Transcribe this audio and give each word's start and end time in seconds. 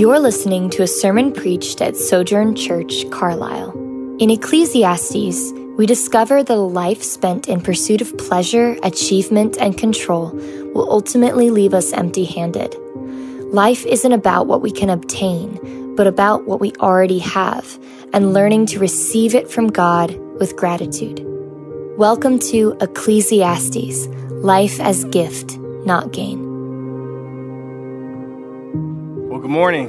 You're 0.00 0.18
listening 0.18 0.70
to 0.70 0.82
a 0.82 0.86
sermon 0.86 1.30
preached 1.30 1.82
at 1.82 1.94
Sojourn 1.94 2.54
Church, 2.54 3.04
Carlisle. 3.10 3.72
In 4.18 4.30
Ecclesiastes, 4.30 5.52
we 5.76 5.84
discover 5.84 6.42
that 6.42 6.56
a 6.56 6.58
life 6.58 7.02
spent 7.02 7.50
in 7.50 7.60
pursuit 7.60 8.00
of 8.00 8.16
pleasure, 8.16 8.78
achievement, 8.82 9.58
and 9.58 9.76
control 9.76 10.30
will 10.74 10.90
ultimately 10.90 11.50
leave 11.50 11.74
us 11.74 11.92
empty 11.92 12.24
handed. 12.24 12.74
Life 13.52 13.84
isn't 13.84 14.12
about 14.14 14.46
what 14.46 14.62
we 14.62 14.70
can 14.70 14.88
obtain, 14.88 15.94
but 15.96 16.06
about 16.06 16.46
what 16.46 16.60
we 16.60 16.72
already 16.76 17.18
have 17.18 17.78
and 18.14 18.32
learning 18.32 18.64
to 18.68 18.78
receive 18.78 19.34
it 19.34 19.50
from 19.50 19.68
God 19.68 20.16
with 20.38 20.56
gratitude. 20.56 21.22
Welcome 21.98 22.38
to 22.48 22.74
Ecclesiastes 22.80 24.06
Life 24.30 24.80
as 24.80 25.04
Gift, 25.04 25.58
Not 25.84 26.10
Gain. 26.10 26.49
Well, 29.40 29.48
good 29.48 29.54
morning. 29.54 29.88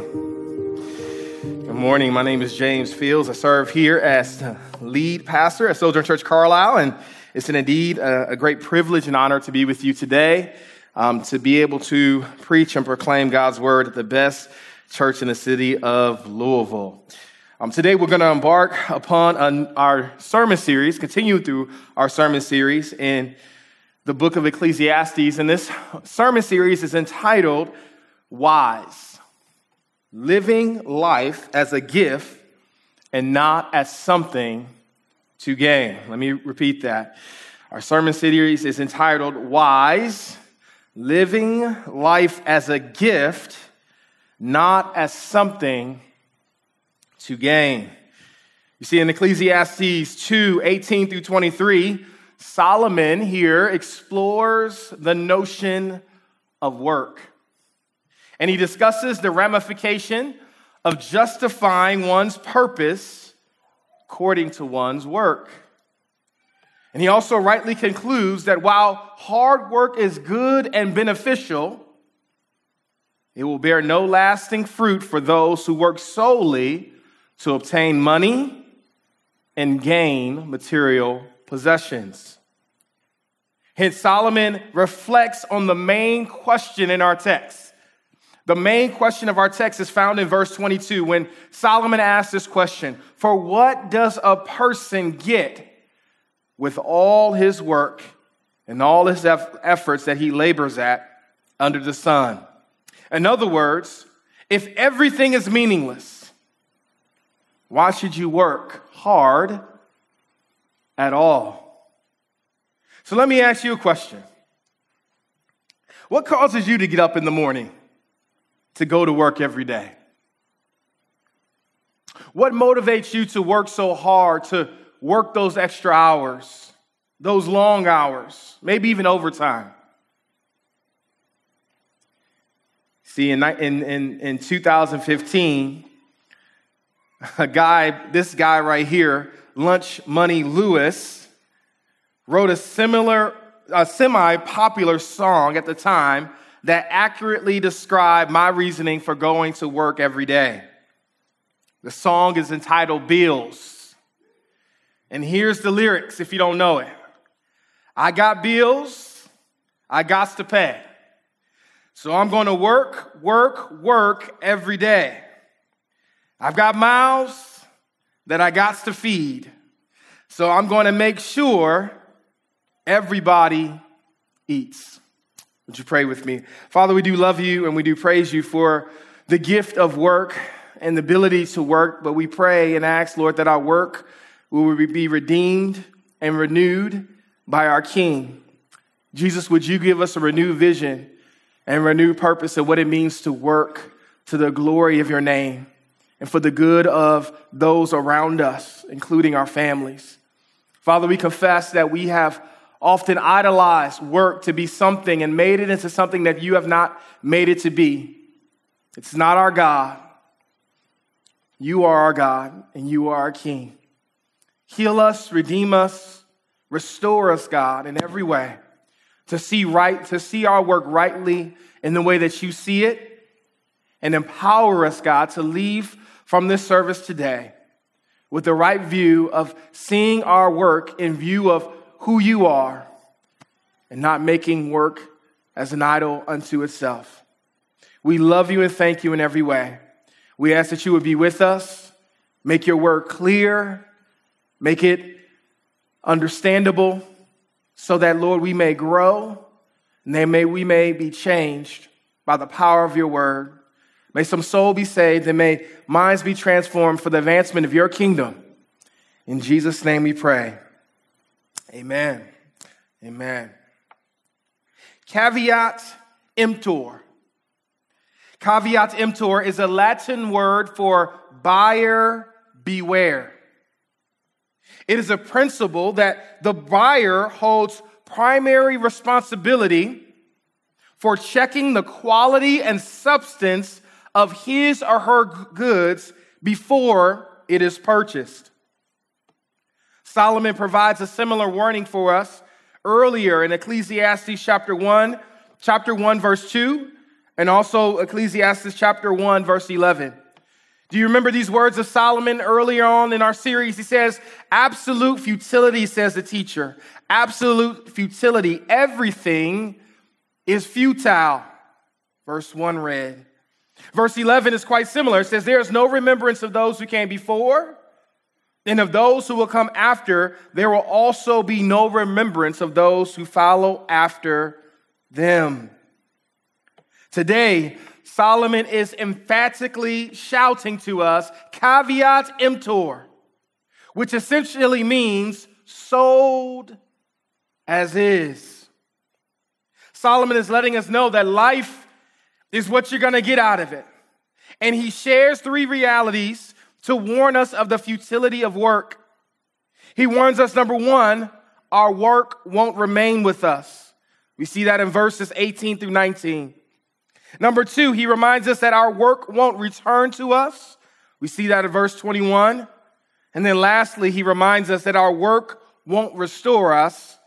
Good 1.41 1.75
morning. 1.75 2.13
My 2.13 2.23
name 2.23 2.41
is 2.41 2.55
James 2.55 2.93
Fields. 2.93 3.27
I 3.27 3.33
serve 3.33 3.69
here 3.69 3.97
as 3.97 4.41
lead 4.79 5.25
pastor 5.25 5.67
at 5.67 5.75
Sojourn 5.75 6.05
Church 6.05 6.23
Carlisle, 6.23 6.77
and 6.77 6.95
it's 7.33 7.49
an 7.49 7.57
indeed 7.57 7.97
a, 7.97 8.29
a 8.29 8.37
great 8.37 8.61
privilege 8.61 9.07
and 9.07 9.15
honor 9.17 9.41
to 9.41 9.51
be 9.51 9.65
with 9.65 9.83
you 9.83 9.93
today, 9.93 10.55
um, 10.95 11.21
to 11.23 11.37
be 11.37 11.61
able 11.61 11.79
to 11.79 12.21
preach 12.39 12.77
and 12.77 12.85
proclaim 12.85 13.29
God's 13.29 13.59
word 13.59 13.87
at 13.87 13.93
the 13.93 14.05
best 14.05 14.49
church 14.89 15.21
in 15.21 15.27
the 15.27 15.35
city 15.35 15.77
of 15.77 16.25
Louisville. 16.27 17.03
Um, 17.59 17.71
today, 17.71 17.95
we're 17.95 18.07
going 18.07 18.21
to 18.21 18.31
embark 18.31 18.73
upon 18.89 19.35
an, 19.35 19.67
our 19.75 20.13
sermon 20.17 20.55
series, 20.55 20.97
continue 20.97 21.41
through 21.41 21.71
our 21.97 22.07
sermon 22.07 22.39
series 22.39 22.93
in 22.93 23.35
the 24.05 24.13
book 24.13 24.37
of 24.37 24.45
Ecclesiastes, 24.45 25.39
and 25.39 25.49
this 25.49 25.69
sermon 26.05 26.41
series 26.41 26.83
is 26.83 26.95
entitled 26.95 27.69
Wise 28.29 29.10
living 30.13 30.83
life 30.83 31.49
as 31.53 31.73
a 31.73 31.81
gift 31.81 32.37
and 33.13 33.33
not 33.33 33.73
as 33.73 33.95
something 33.95 34.67
to 35.39 35.55
gain. 35.55 35.97
Let 36.09 36.19
me 36.19 36.31
repeat 36.31 36.81
that. 36.83 37.17
Our 37.71 37.81
sermon 37.81 38.13
series 38.13 38.65
is 38.65 38.79
entitled 38.79 39.35
Wise, 39.35 40.37
Living 40.95 41.75
Life 41.87 42.41
as 42.45 42.67
a 42.67 42.79
Gift, 42.79 43.57
Not 44.39 44.95
as 44.97 45.13
Something 45.13 46.01
to 47.19 47.37
Gain. 47.37 47.89
You 48.79 48.85
see, 48.85 48.99
in 48.99 49.09
Ecclesiastes 49.09 50.27
2 50.27 50.61
18 50.63 51.09
through 51.09 51.21
23, 51.21 52.05
Solomon 52.37 53.21
here 53.21 53.67
explores 53.67 54.93
the 54.97 55.15
notion 55.15 56.01
of 56.61 56.77
work 56.77 57.30
and 58.41 58.49
he 58.49 58.57
discusses 58.57 59.19
the 59.19 59.29
ramification 59.29 60.33
of 60.83 60.99
justifying 60.99 62.07
one's 62.07 62.39
purpose 62.39 63.35
according 64.05 64.49
to 64.49 64.65
one's 64.65 65.05
work. 65.05 65.47
And 66.91 67.03
he 67.03 67.07
also 67.07 67.37
rightly 67.37 67.75
concludes 67.75 68.45
that 68.45 68.63
while 68.63 68.95
hard 68.95 69.69
work 69.69 69.95
is 69.95 70.17
good 70.17 70.73
and 70.73 70.95
beneficial, 70.95 71.85
it 73.35 73.43
will 73.43 73.59
bear 73.59 73.79
no 73.79 74.05
lasting 74.05 74.65
fruit 74.65 75.03
for 75.03 75.21
those 75.21 75.67
who 75.67 75.75
work 75.75 75.99
solely 75.99 76.93
to 77.41 77.53
obtain 77.53 78.01
money 78.01 78.65
and 79.55 79.79
gain 79.79 80.49
material 80.49 81.23
possessions. 81.45 82.39
Hence, 83.75 83.97
Solomon 83.97 84.63
reflects 84.73 85.45
on 85.45 85.67
the 85.67 85.75
main 85.75 86.25
question 86.25 86.89
in 86.89 87.03
our 87.03 87.15
text 87.15 87.70
the 88.45 88.55
main 88.55 88.91
question 88.91 89.29
of 89.29 89.37
our 89.37 89.49
text 89.49 89.79
is 89.79 89.89
found 89.89 90.19
in 90.19 90.27
verse 90.27 90.55
22 90.55 91.03
when 91.03 91.27
Solomon 91.51 91.99
asks 91.99 92.31
this 92.31 92.47
question 92.47 92.99
For 93.15 93.35
what 93.35 93.91
does 93.91 94.19
a 94.23 94.35
person 94.35 95.11
get 95.11 95.67
with 96.57 96.77
all 96.77 97.33
his 97.33 97.61
work 97.61 98.01
and 98.67 98.81
all 98.81 99.05
his 99.05 99.25
efforts 99.25 100.05
that 100.05 100.17
he 100.17 100.31
labors 100.31 100.77
at 100.77 101.07
under 101.59 101.79
the 101.79 101.93
sun? 101.93 102.39
In 103.11 103.25
other 103.25 103.47
words, 103.47 104.05
if 104.49 104.67
everything 104.75 105.33
is 105.33 105.49
meaningless, 105.49 106.31
why 107.67 107.91
should 107.91 108.17
you 108.17 108.27
work 108.27 108.91
hard 108.91 109.61
at 110.97 111.13
all? 111.13 111.61
So 113.03 113.15
let 113.15 113.29
me 113.29 113.41
ask 113.41 113.63
you 113.63 113.73
a 113.73 113.77
question. 113.77 114.23
What 116.09 116.25
causes 116.25 116.67
you 116.67 116.77
to 116.79 116.87
get 116.87 116.99
up 116.99 117.15
in 117.15 117.23
the 117.23 117.31
morning? 117.31 117.71
To 118.75 118.85
go 118.85 119.05
to 119.05 119.13
work 119.13 119.41
every 119.41 119.65
day? 119.65 119.91
What 122.33 122.53
motivates 122.53 123.13
you 123.13 123.25
to 123.25 123.41
work 123.41 123.67
so 123.67 123.93
hard, 123.93 124.45
to 124.45 124.69
work 125.01 125.33
those 125.33 125.57
extra 125.57 125.91
hours, 125.91 126.71
those 127.19 127.47
long 127.47 127.87
hours, 127.87 128.57
maybe 128.61 128.89
even 128.89 129.05
overtime? 129.05 129.71
See, 133.03 133.31
in, 133.31 133.43
in, 133.43 133.83
in, 133.83 134.19
in 134.21 134.37
2015, 134.37 135.83
a 137.37 137.47
guy, 137.47 138.09
this 138.11 138.33
guy 138.33 138.61
right 138.61 138.87
here, 138.87 139.33
LunchMoney 139.57 140.49
Lewis, 140.49 141.27
wrote 142.25 142.49
a 142.49 142.55
similar, 142.55 143.35
a 143.73 143.85
semi 143.85 144.37
popular 144.37 144.97
song 144.97 145.57
at 145.57 145.65
the 145.65 145.73
time 145.73 146.29
that 146.63 146.87
accurately 146.89 147.59
describe 147.59 148.29
my 148.29 148.47
reasoning 148.49 148.99
for 148.99 149.15
going 149.15 149.53
to 149.53 149.67
work 149.67 149.99
every 149.99 150.25
day. 150.25 150.63
The 151.83 151.91
song 151.91 152.37
is 152.37 152.51
entitled 152.51 153.07
Bills. 153.07 153.95
And 155.09 155.25
here's 155.25 155.59
the 155.59 155.71
lyrics 155.71 156.19
if 156.19 156.31
you 156.31 156.39
don't 156.39 156.57
know 156.57 156.79
it 156.79 156.87
I 157.95 158.11
got 158.11 158.41
bills, 158.41 159.27
I 159.89 160.03
got 160.03 160.37
to 160.37 160.43
pay. 160.43 160.81
So 161.93 162.13
I'm 162.15 162.29
going 162.29 162.47
to 162.47 162.53
work, 162.53 163.19
work, 163.21 163.71
work 163.81 164.37
every 164.41 164.77
day. 164.77 165.19
I've 166.39 166.55
got 166.55 166.75
mouths 166.75 167.65
that 168.27 168.41
I 168.41 168.49
got 168.49 168.83
to 168.85 168.93
feed. 168.93 169.51
So 170.29 170.49
I'm 170.49 170.67
going 170.67 170.85
to 170.85 170.93
make 170.93 171.19
sure 171.19 171.91
everybody 172.87 173.79
eats. 174.47 175.00
Would 175.71 175.79
you 175.79 175.85
pray 175.85 176.03
with 176.03 176.25
me? 176.25 176.41
Father, 176.69 176.93
we 176.93 177.01
do 177.01 177.15
love 177.15 177.39
you 177.39 177.65
and 177.65 177.77
we 177.77 177.81
do 177.81 177.95
praise 177.95 178.33
you 178.33 178.43
for 178.43 178.91
the 179.27 179.37
gift 179.37 179.77
of 179.77 179.95
work 179.95 180.37
and 180.81 180.97
the 180.97 180.99
ability 180.99 181.45
to 181.45 181.63
work, 181.63 182.03
but 182.03 182.11
we 182.11 182.27
pray 182.27 182.75
and 182.75 182.83
ask, 182.83 183.15
Lord, 183.15 183.37
that 183.37 183.47
our 183.47 183.57
work 183.57 184.05
will 184.49 184.75
be 184.75 185.07
redeemed 185.07 185.81
and 186.19 186.37
renewed 186.37 187.07
by 187.47 187.67
our 187.67 187.81
King. 187.81 188.43
Jesus, 189.13 189.49
would 189.49 189.65
you 189.65 189.79
give 189.79 190.01
us 190.01 190.17
a 190.17 190.19
renewed 190.19 190.57
vision 190.57 191.09
and 191.65 191.85
renewed 191.85 192.17
purpose 192.17 192.57
of 192.57 192.67
what 192.67 192.77
it 192.77 192.85
means 192.85 193.21
to 193.21 193.31
work 193.31 193.93
to 194.25 194.35
the 194.35 194.51
glory 194.51 194.99
of 194.99 195.09
your 195.09 195.21
name 195.21 195.67
and 196.19 196.29
for 196.29 196.41
the 196.41 196.51
good 196.51 196.85
of 196.85 197.31
those 197.53 197.93
around 197.93 198.41
us, 198.41 198.83
including 198.89 199.35
our 199.35 199.47
families? 199.47 200.17
Father, 200.81 201.07
we 201.07 201.15
confess 201.15 201.71
that 201.71 201.91
we 201.91 202.09
have 202.09 202.45
often 202.81 203.17
idolized 203.17 204.01
work 204.01 204.43
to 204.43 204.53
be 204.53 204.65
something 204.65 205.21
and 205.21 205.37
made 205.37 205.59
it 205.59 205.69
into 205.69 205.89
something 205.89 206.23
that 206.23 206.41
you 206.41 206.55
have 206.55 206.67
not 206.67 206.99
made 207.21 207.47
it 207.47 207.59
to 207.59 207.69
be. 207.69 208.17
It's 208.97 209.13
not 209.13 209.37
our 209.37 209.51
God. 209.51 209.99
You 211.59 211.83
are 211.83 211.95
our 211.95 212.13
God 212.13 212.63
and 212.73 212.89
you 212.89 213.09
are 213.09 213.17
our 213.17 213.31
King. 213.31 213.77
Heal 214.65 214.99
us, 214.99 215.31
redeem 215.31 215.73
us, 215.73 216.23
restore 216.69 217.31
us, 217.31 217.47
God, 217.47 217.85
in 217.85 218.01
every 218.01 218.23
way 218.23 218.55
to 219.27 219.37
see 219.37 219.63
right, 219.63 220.03
to 220.07 220.19
see 220.19 220.45
our 220.45 220.61
work 220.61 220.83
rightly 220.87 221.55
in 221.83 221.93
the 221.93 222.01
way 222.01 222.17
that 222.17 222.41
you 222.41 222.51
see 222.51 222.83
it, 222.83 223.19
and 224.01 224.15
empower 224.15 224.85
us, 224.85 225.01
God, 225.01 225.29
to 225.31 225.43
leave 225.43 225.95
from 226.25 226.47
this 226.47 226.65
service 226.65 227.05
today 227.05 227.53
with 228.29 228.45
the 228.45 228.53
right 228.53 228.81
view 228.81 229.29
of 229.31 229.53
seeing 229.71 230.23
our 230.23 230.49
work 230.49 230.99
in 230.99 231.13
view 231.13 231.51
of 231.51 231.71
who 232.01 232.19
you 232.19 232.47
are 232.47 232.87
and 233.89 234.01
not 234.01 234.21
making 234.21 234.71
work 234.71 234.99
as 235.55 235.71
an 235.71 235.81
idol 235.81 236.23
unto 236.27 236.63
itself. 236.63 237.23
We 238.03 238.17
love 238.17 238.49
you 238.49 238.63
and 238.63 238.71
thank 238.71 239.03
you 239.03 239.13
in 239.13 239.21
every 239.21 239.43
way. 239.43 239.77
We 240.37 240.53
ask 240.53 240.71
that 240.71 240.85
you 240.85 240.93
would 240.93 241.03
be 241.03 241.13
with 241.13 241.41
us, 241.41 241.91
make 242.43 242.65
your 242.65 242.77
word 242.77 243.01
clear, 243.01 243.85
make 244.59 244.83
it 244.83 245.17
understandable, 246.03 247.03
so 247.75 247.99
that, 247.99 248.19
Lord, 248.19 248.41
we 248.41 248.53
may 248.53 248.73
grow 248.73 249.45
and 250.03 250.31
may, 250.31 250.45
we 250.45 250.63
may 250.63 250.93
be 250.93 251.11
changed 251.11 251.87
by 252.25 252.37
the 252.37 252.47
power 252.47 252.83
of 252.83 252.97
your 252.97 253.07
word. 253.07 253.59
May 254.13 254.23
some 254.23 254.41
soul 254.41 254.73
be 254.73 254.85
saved 254.85 255.27
and 255.27 255.37
may 255.37 255.67
minds 255.85 256.23
be 256.23 256.33
transformed 256.33 256.99
for 256.99 257.11
the 257.11 257.19
advancement 257.19 257.65
of 257.65 257.73
your 257.75 257.89
kingdom. 257.89 258.43
In 259.27 259.39
Jesus' 259.39 259.85
name 259.85 260.01
we 260.01 260.13
pray. 260.13 260.57
Amen. 261.73 262.27
Amen. 263.03 263.51
Caveat 265.05 265.81
emptor. 266.35 267.01
Caveat 268.39 268.99
emptor 268.99 269.41
is 269.41 269.59
a 269.59 269.67
Latin 269.67 270.31
word 270.31 270.75
for 270.75 271.13
buyer 271.41 272.27
beware. 272.63 273.33
It 274.87 274.99
is 274.99 275.09
a 275.09 275.17
principle 275.17 275.93
that 275.93 276.43
the 276.43 276.53
buyer 276.53 277.27
holds 277.27 277.81
primary 278.05 278.77
responsibility 278.77 280.03
for 280.97 281.15
checking 281.15 281.73
the 281.73 281.83
quality 281.83 282.61
and 282.61 282.79
substance 282.79 283.81
of 284.13 284.45
his 284.45 284.83
or 284.83 284.99
her 284.99 285.25
goods 285.25 286.13
before 286.43 287.27
it 287.47 287.61
is 287.61 287.79
purchased. 287.79 288.50
Solomon 290.11 290.55
provides 290.55 290.99
a 290.99 291.07
similar 291.07 291.47
warning 291.47 291.85
for 291.85 292.13
us 292.13 292.43
earlier 292.83 293.45
in 293.45 293.53
Ecclesiastes 293.53 294.43
chapter 294.43 294.75
1, 294.75 295.17
chapter 295.61 295.95
1 295.95 296.19
verse 296.19 296.51
2, 296.51 296.91
and 297.37 297.49
also 297.49 297.99
Ecclesiastes 297.99 298.73
chapter 298.73 299.13
1 299.13 299.45
verse 299.45 299.69
11. 299.69 300.13
Do 300.89 300.97
you 300.97 301.05
remember 301.05 301.31
these 301.31 301.49
words 301.49 301.77
of 301.77 301.87
Solomon 301.87 302.41
earlier 302.41 302.83
on 302.83 303.13
in 303.13 303.21
our 303.21 303.33
series? 303.33 303.77
He 303.77 303.83
says, 303.83 304.19
absolute 304.51 305.21
futility, 305.21 305.85
says 305.85 306.15
the 306.15 306.23
teacher. 306.23 306.75
Absolute 307.09 307.89
futility. 307.89 308.61
Everything 308.67 309.79
is 310.45 310.65
futile. 310.65 311.41
Verse 312.25 312.53
1 312.53 312.77
read. 312.79 313.25
Verse 313.93 314.17
11 314.17 314.53
is 314.53 314.65
quite 314.65 314.89
similar. 314.89 315.21
It 315.21 315.27
says, 315.27 315.45
There 315.45 315.61
is 315.61 315.71
no 315.71 315.87
remembrance 315.87 316.43
of 316.43 316.51
those 316.51 316.79
who 316.79 316.85
came 316.85 317.07
before, 317.07 317.77
and 318.65 318.79
of 318.79 318.91
those 318.91 319.27
who 319.27 319.35
will 319.35 319.47
come 319.47 319.71
after, 319.73 320.37
there 320.53 320.69
will 320.69 320.79
also 320.79 321.41
be 321.41 321.63
no 321.63 321.89
remembrance 321.89 322.61
of 322.61 322.75
those 322.75 323.15
who 323.15 323.25
follow 323.25 323.85
after 323.89 324.57
them. 325.09 325.71
Today, 327.11 327.77
Solomon 328.03 328.65
is 328.67 328.93
emphatically 328.93 330.13
shouting 330.13 330.77
to 330.79 331.01
us, 331.01 331.31
caveat 331.51 332.41
emptor, 332.41 333.07
which 333.93 334.13
essentially 334.13 334.83
means 334.83 335.47
sold 335.65 336.77
as 337.67 337.95
is. 337.95 338.69
Solomon 339.93 340.37
is 340.37 340.49
letting 340.49 340.75
us 340.75 340.89
know 340.89 341.09
that 341.09 341.25
life 341.25 341.87
is 342.51 342.69
what 342.69 342.91
you're 342.91 342.99
going 342.99 343.13
to 343.13 343.21
get 343.21 343.39
out 343.39 343.59
of 343.59 343.73
it. 343.73 343.85
And 344.59 344.75
he 344.75 344.91
shares 344.91 345.41
three 345.41 345.65
realities 345.65 346.53
to 346.83 346.95
warn 346.95 347.35
us 347.35 347.53
of 347.53 347.69
the 347.69 347.77
futility 347.77 348.43
of 348.43 348.55
work. 348.55 348.99
He 349.95 350.07
warns 350.07 350.39
us, 350.39 350.55
number 350.55 350.75
one, 350.75 351.29
our 351.71 351.91
work 351.91 352.39
won't 352.45 352.77
remain 352.77 353.23
with 353.23 353.43
us. 353.43 353.93
We 354.37 354.45
see 354.45 354.65
that 354.65 354.79
in 354.79 354.89
verses 354.89 355.31
18 355.35 355.77
through 355.77 355.91
19. 355.91 356.53
Number 357.39 357.63
two, 357.63 357.91
he 357.91 358.05
reminds 358.05 358.47
us 358.47 358.59
that 358.59 358.73
our 358.73 358.91
work 358.91 359.29
won't 359.29 359.57
return 359.57 360.11
to 360.11 360.33
us. 360.33 360.77
We 361.19 361.27
see 361.27 361.47
that 361.47 361.63
in 361.63 361.71
verse 361.71 361.95
21. 361.97 362.67
And 363.33 363.45
then 363.45 363.59
lastly, 363.59 364.11
he 364.11 364.23
reminds 364.23 364.69
us 364.69 364.83
that 364.83 364.95
our 364.95 365.13
work 365.13 365.61
won't 365.85 366.15
restore 366.15 366.73
us, 366.73 367.17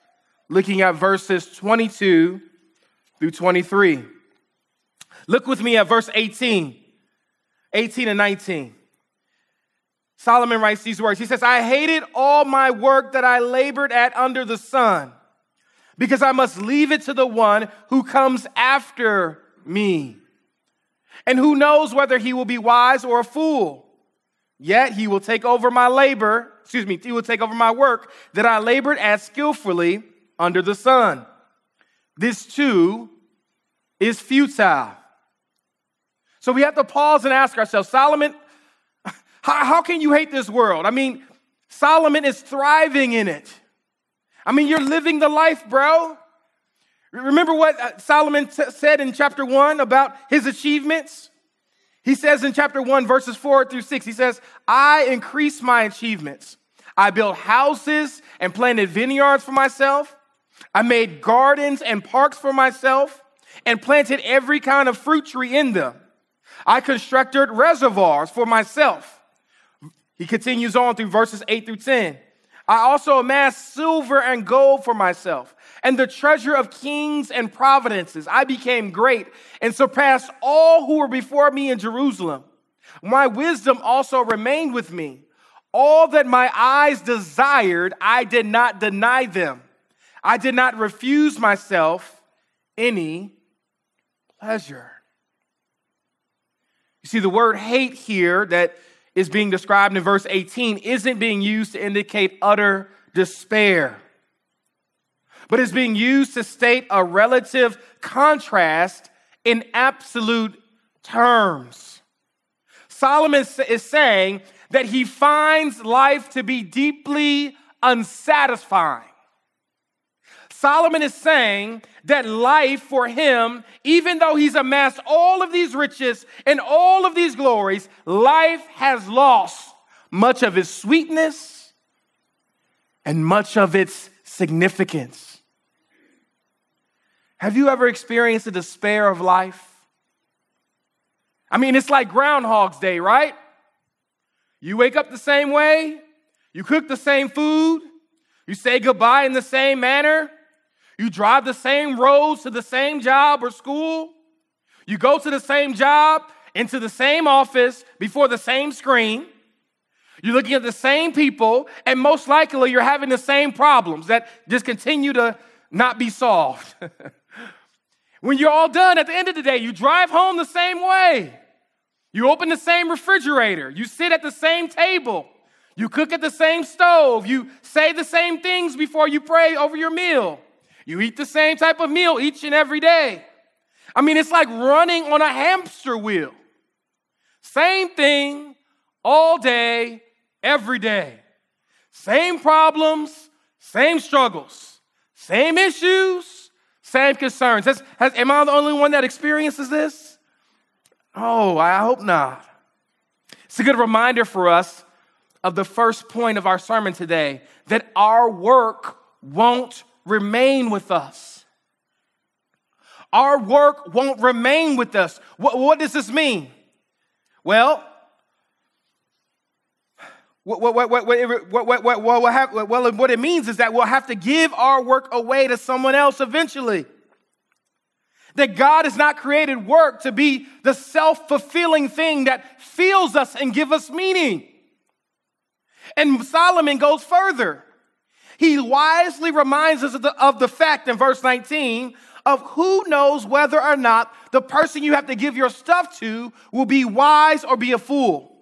looking 0.51 0.83
at 0.83 0.97
verses 0.97 1.57
22 1.57 2.41
through 3.19 3.31
23. 3.31 4.05
Look 5.27 5.47
with 5.47 5.63
me 5.63 5.77
at 5.77 5.89
verse 5.89 6.11
18, 6.13 6.77
18 7.73 8.09
and 8.09 8.19
19. 8.19 8.75
Solomon 10.25 10.59
writes 10.59 10.83
these 10.83 11.03
words. 11.03 11.21
He 11.21 11.27
says, 11.27 11.43
I 11.43 11.61
hated 11.61 12.03
all 12.15 12.47
my 12.47 12.71
work 12.71 13.13
that 13.13 13.27
I 13.27 13.41
labored 13.41 13.93
at 13.93 14.17
under 14.17 14.47
the 14.47 14.57
sun, 14.57 15.13
because 15.99 16.23
I 16.23 16.33
must 16.33 16.57
leave 16.57 16.93
it 16.93 17.03
to 17.03 17.13
the 17.13 17.27
one 17.27 17.69
who 17.91 18.03
comes 18.03 18.47
after 18.57 19.43
me. 19.67 20.17
And 21.27 21.39
who 21.39 21.55
knows 21.55 21.95
whether 21.95 22.17
he 22.17 22.33
will 22.33 22.47
be 22.47 22.57
wise 22.57 23.05
or 23.05 23.21
a 23.21 23.25
fool? 23.25 23.87
Yet 24.59 24.95
he 24.95 25.09
will 25.09 25.21
take 25.21 25.45
over 25.45 25.71
my 25.71 25.89
labor, 25.89 26.51
excuse 26.63 26.87
me, 26.87 26.97
he 26.97 27.13
will 27.13 27.21
take 27.21 27.43
over 27.43 27.55
my 27.55 27.73
work 27.73 28.11
that 28.33 28.47
I 28.47 28.61
labored 28.61 28.97
at 28.97 29.21
skillfully 29.21 30.03
under 30.39 30.63
the 30.63 30.75
sun. 30.75 31.27
This 32.17 32.47
too 32.47 33.11
is 34.01 34.21
futile. 34.21 34.97
So 36.41 36.53
we 36.53 36.63
have 36.63 36.77
to 36.77 36.85
pause 36.85 37.27
and 37.27 37.35
ask 37.35 37.59
ourselves, 37.59 37.91
Solomon, 37.91 38.35
how, 39.45 39.63
how 39.63 39.83
can 39.83 40.01
you 40.01 40.15
hate 40.15 40.33
this 40.33 40.49
world? 40.49 40.87
I 40.87 40.91
mean, 40.91 41.23
Solomon 41.69 42.25
is 42.25 42.41
thriving 42.41 43.13
in 43.13 43.29
it. 43.29 43.53
I 44.47 44.53
mean, 44.53 44.69
you're 44.69 44.81
living 44.81 45.19
the 45.19 45.29
life, 45.29 45.69
bro. 45.69 46.17
Remember 47.13 47.53
what 47.53 47.79
uh, 47.79 47.99
Solomon 47.99 48.47
t- 48.47 48.71
said 48.71 49.03
in 49.03 49.13
chapter 49.13 49.45
1 49.45 49.81
about 49.81 50.17
his 50.31 50.47
achievements? 50.47 51.29
He 52.05 52.15
says 52.15 52.43
in 52.43 52.55
chapter 52.55 52.81
1, 52.81 53.07
verses 53.07 53.37
4 53.37 53.67
through 53.67 53.83
6, 53.83 54.07
he 54.07 54.13
says, 54.13 54.41
I 54.67 55.09
increased 55.11 55.63
my 55.63 55.83
achievements. 55.83 56.57
I 56.97 57.11
built 57.11 57.37
houses 57.37 58.23
and 58.41 58.55
planted 58.55 58.89
vineyards 58.89 59.45
for 59.45 59.53
myself. 59.53 60.17
I 60.75 60.81
made 60.81 61.21
gardens 61.21 61.83
and 61.83 62.03
parks 62.03 62.39
for 62.39 62.55
myself 62.55 63.23
and 63.67 63.83
planted 63.83 64.21
every 64.25 64.61
kind 64.61 64.89
of 64.89 64.97
fruit 64.97 65.27
tree 65.27 65.55
in 65.55 65.75
them. 65.75 66.01
I 66.67 66.81
constructed 66.81 67.51
reservoirs 67.51 68.31
for 68.31 68.47
myself. 68.47 69.21
He 70.17 70.27
continues 70.27 70.77
on 70.77 70.95
through 70.95 71.09
verses 71.09 71.43
8 71.49 71.67
through 71.67 71.77
10. 71.77 72.19
I 72.67 72.77
also 72.79 73.19
amassed 73.19 73.75
silver 73.75 74.21
and 74.21 74.47
gold 74.47 74.85
for 74.85 74.95
myself 74.95 75.55
and 75.83 75.99
the 75.99 76.07
treasure 76.07 76.55
of 76.55 76.71
kings 76.71 77.31
and 77.31 77.53
providences. 77.53 78.27
I 78.27 78.45
became 78.45 78.91
great 78.91 79.27
and 79.61 79.75
surpassed 79.75 80.31
all 80.41 80.87
who 80.87 80.99
were 80.99 81.09
before 81.09 81.51
me 81.51 81.71
in 81.71 81.79
Jerusalem. 81.79 82.45
My 83.03 83.27
wisdom 83.27 83.79
also 83.83 84.21
remained 84.21 84.73
with 84.73 84.91
me. 84.91 85.21
All 85.73 86.09
that 86.09 86.27
my 86.27 86.51
eyes 86.55 87.03
desired, 87.03 87.93
I 88.01 88.25
did 88.25 88.47
not 88.47 88.81
deny 88.81 89.27
them. 89.27 89.63
I 90.23 90.39
did 90.39 90.55
not 90.55 90.79
refuse 90.79 91.39
myself 91.39 92.23
any 92.79 93.35
pleasure. 94.41 94.91
You 97.03 97.09
see, 97.09 97.19
the 97.19 97.29
word 97.29 97.57
hate 97.57 97.93
here 97.93 98.47
that 98.47 98.75
is 99.15 99.29
being 99.29 99.51
described 99.51 99.97
in 99.97 100.03
verse 100.03 100.27
18 100.29 100.79
isn't 100.79 101.19
being 101.19 101.41
used 101.41 101.73
to 101.73 101.85
indicate 101.85 102.39
utter 102.43 102.89
despair, 103.15 103.97
but 105.49 105.61
is 105.61 105.73
being 105.73 105.95
used 105.95 106.35
to 106.35 106.43
state 106.43 106.87
a 106.91 107.05
relative 107.05 107.79
contrast 108.01 109.11
in 109.45 109.65
absolute 109.73 110.61
terms. 111.03 112.03
Solomon 112.89 113.45
is 113.69 113.83
saying 113.83 114.43
that 114.71 114.87
he 114.87 115.05
finds 115.05 115.85
life 115.85 116.31
to 116.31 116.43
be 116.43 116.63
deeply 116.63 117.57
unsatisfying. 117.83 119.09
Solomon 120.65 121.03
is 121.03 121.13
saying 121.13 121.83
that 122.05 122.25
life 122.25 122.81
for 122.81 123.07
him, 123.07 123.65
even 123.85 124.19
though 124.19 124.35
he's 124.35 124.55
amassed 124.55 124.99
all 125.05 125.43
of 125.43 125.53
these 125.53 125.75
riches 125.75 126.25
and 126.47 126.59
all 126.59 127.05
of 127.05 127.15
these 127.15 127.37
glories, 127.37 127.87
life 128.07 128.67
has 128.69 129.07
lost 129.07 129.75
much 130.11 130.43
of 130.43 130.57
its 130.57 130.71
sweetness 130.71 131.75
and 133.05 133.27
much 133.27 133.59
of 133.59 133.77
its 133.77 134.09
significance. 134.23 135.43
Have 137.37 137.59
you 137.59 137.69
ever 137.69 137.87
experienced 137.87 138.47
the 138.47 138.51
despair 138.51 139.07
of 139.09 139.21
life? 139.21 139.71
I 141.51 141.59
mean, 141.59 141.77
it's 141.77 141.91
like 141.91 142.09
Groundhog's 142.09 142.79
Day, 142.79 143.01
right? 143.01 143.35
You 144.63 144.79
wake 144.79 144.97
up 144.97 145.11
the 145.11 145.19
same 145.19 145.51
way, 145.51 146.01
you 146.55 146.65
cook 146.65 146.89
the 146.89 146.97
same 146.97 147.29
food, 147.29 147.83
you 148.47 148.55
say 148.55 148.81
goodbye 148.81 149.25
in 149.25 149.35
the 149.35 149.43
same 149.43 149.81
manner, 149.81 150.31
you 150.99 151.11
drive 151.11 151.45
the 151.45 151.55
same 151.55 151.99
roads 151.99 152.43
to 152.43 152.51
the 152.51 152.63
same 152.63 153.01
job 153.01 153.43
or 153.43 153.51
school. 153.51 154.11
You 154.87 154.99
go 154.99 155.19
to 155.19 155.31
the 155.31 155.41
same 155.41 155.75
job, 155.75 156.23
into 156.55 156.79
the 156.79 156.89
same 156.89 157.27
office, 157.27 157.85
before 157.99 158.29
the 158.29 158.39
same 158.39 158.73
screen. 158.73 159.27
You're 160.23 160.35
looking 160.35 160.55
at 160.55 160.63
the 160.63 160.73
same 160.73 161.13
people, 161.13 161.69
and 161.85 161.99
most 161.99 162.29
likely 162.29 162.71
you're 162.71 162.83
having 162.83 163.09
the 163.09 163.19
same 163.19 163.53
problems 163.53 164.07
that 164.07 164.29
just 164.49 164.65
continue 164.65 165.13
to 165.13 165.37
not 165.71 165.99
be 165.99 166.11
solved. 166.11 166.75
when 168.21 168.39
you're 168.39 168.51
all 168.51 168.69
done 168.69 168.99
at 168.99 169.07
the 169.07 169.15
end 169.15 169.29
of 169.29 169.35
the 169.35 169.43
day, 169.43 169.57
you 169.57 169.73
drive 169.73 170.11
home 170.11 170.37
the 170.37 170.45
same 170.45 170.81
way. 170.81 171.39
You 172.13 172.31
open 172.31 172.49
the 172.49 172.57
same 172.57 172.91
refrigerator. 172.91 173.69
You 173.69 173.85
sit 173.85 174.13
at 174.13 174.23
the 174.23 174.31
same 174.31 174.69
table. 174.69 175.27
You 175.77 175.89
cook 175.89 176.13
at 176.13 176.21
the 176.21 176.31
same 176.31 176.63
stove. 176.63 177.27
You 177.27 177.51
say 177.63 177.93
the 177.93 178.05
same 178.05 178.41
things 178.41 178.77
before 178.77 179.09
you 179.09 179.21
pray 179.21 179.57
over 179.57 179.77
your 179.77 179.91
meal. 179.91 180.39
You 180.85 181.01
eat 181.01 181.17
the 181.17 181.27
same 181.27 181.57
type 181.57 181.81
of 181.81 181.91
meal 181.91 182.19
each 182.21 182.45
and 182.45 182.55
every 182.55 182.81
day. 182.81 183.25
I 183.97 184.03
mean, 184.03 184.17
it's 184.17 184.31
like 184.31 184.49
running 184.49 185.05
on 185.05 185.23
a 185.23 185.29
hamster 185.29 185.97
wheel. 185.97 186.33
Same 187.43 187.91
thing 187.91 188.55
all 189.05 189.39
day, 189.39 190.03
every 190.43 190.79
day. 190.79 191.21
Same 191.91 192.41
problems, 192.41 193.31
same 193.61 194.01
struggles, 194.01 194.81
same 195.15 195.57
issues, 195.59 196.51
same 196.83 197.15
concerns. 197.15 197.65
Has, 197.67 197.83
has, 197.99 198.15
am 198.15 198.31
I 198.31 198.45
the 198.45 198.53
only 198.53 198.73
one 198.73 198.91
that 198.91 199.05
experiences 199.05 199.71
this? 199.71 200.19
Oh, 201.15 201.57
I 201.59 201.79
hope 201.79 202.01
not. 202.01 202.45
It's 203.45 203.61
a 203.61 203.63
good 203.63 203.79
reminder 203.79 204.25
for 204.25 204.49
us 204.49 204.85
of 205.45 205.55
the 205.55 205.65
first 205.65 206.09
point 206.09 206.39
of 206.39 206.47
our 206.47 206.59
sermon 206.59 206.93
today 206.93 207.43
that 207.67 207.91
our 207.95 208.29
work 208.29 208.99
won't 209.23 209.85
remain 210.05 210.71
with 210.71 210.91
us. 210.91 211.45
Our 213.13 213.39
work 213.39 213.95
won't 213.95 214.21
remain 214.21 214.77
with 214.77 214.97
us. 214.97 215.21
What, 215.37 215.59
what 215.59 215.79
does 215.79 215.93
this 215.93 216.11
mean? 216.11 216.51
Well, 217.45 217.85
what, 220.45 220.61
what, 220.61 220.75
what, 220.75 220.91
what, 220.91 221.07
what, 221.07 221.67
what, 221.67 221.85
what, 221.85 222.03
what, 222.23 222.33
have, 222.33 222.53
well, 222.53 222.93
what 222.93 223.11
it 223.11 223.19
means 223.19 223.49
is 223.49 223.57
that 223.57 223.73
we'll 223.73 223.87
have 223.87 224.07
to 224.09 224.15
give 224.15 224.53
our 224.53 224.83
work 224.83 225.09
away 225.13 225.49
to 225.49 225.57
someone 225.57 225.95
else 225.95 226.21
eventually. 226.21 226.85
That 228.35 228.57
God 228.57 228.85
has 228.85 228.97
not 228.97 229.17
created 229.17 229.67
work 229.67 230.03
to 230.03 230.13
be 230.13 230.47
the 230.63 230.75
self 230.75 231.29
fulfilling 231.29 231.89
thing 231.89 232.25
that 232.25 232.61
fills 232.61 233.17
us 233.17 233.37
and 233.37 233.55
give 233.55 233.73
us 233.73 233.91
meaning. 233.91 234.47
And 235.97 236.23
Solomon 236.25 236.79
goes 236.79 237.03
further. 237.03 237.64
He 238.39 238.59
wisely 238.59 239.31
reminds 239.31 239.83
us 239.83 239.95
of 239.95 240.03
the, 240.03 240.15
of 240.23 240.39
the 240.39 240.49
fact 240.49 240.89
in 240.89 240.97
verse 240.97 241.23
19 241.23 241.95
of 242.27 242.41
who 242.41 242.85
knows 242.87 243.27
whether 243.27 243.63
or 243.63 243.77
not 243.77 244.13
the 244.33 244.41
person 244.41 244.83
you 244.83 244.95
have 244.95 245.07
to 245.07 245.15
give 245.15 245.37
your 245.37 245.51
stuff 245.51 245.99
to 245.99 246.33
will 246.53 246.65
be 246.65 246.85
wise 246.85 247.45
or 247.45 247.57
be 247.57 247.73
a 247.73 247.79
fool. 247.79 248.35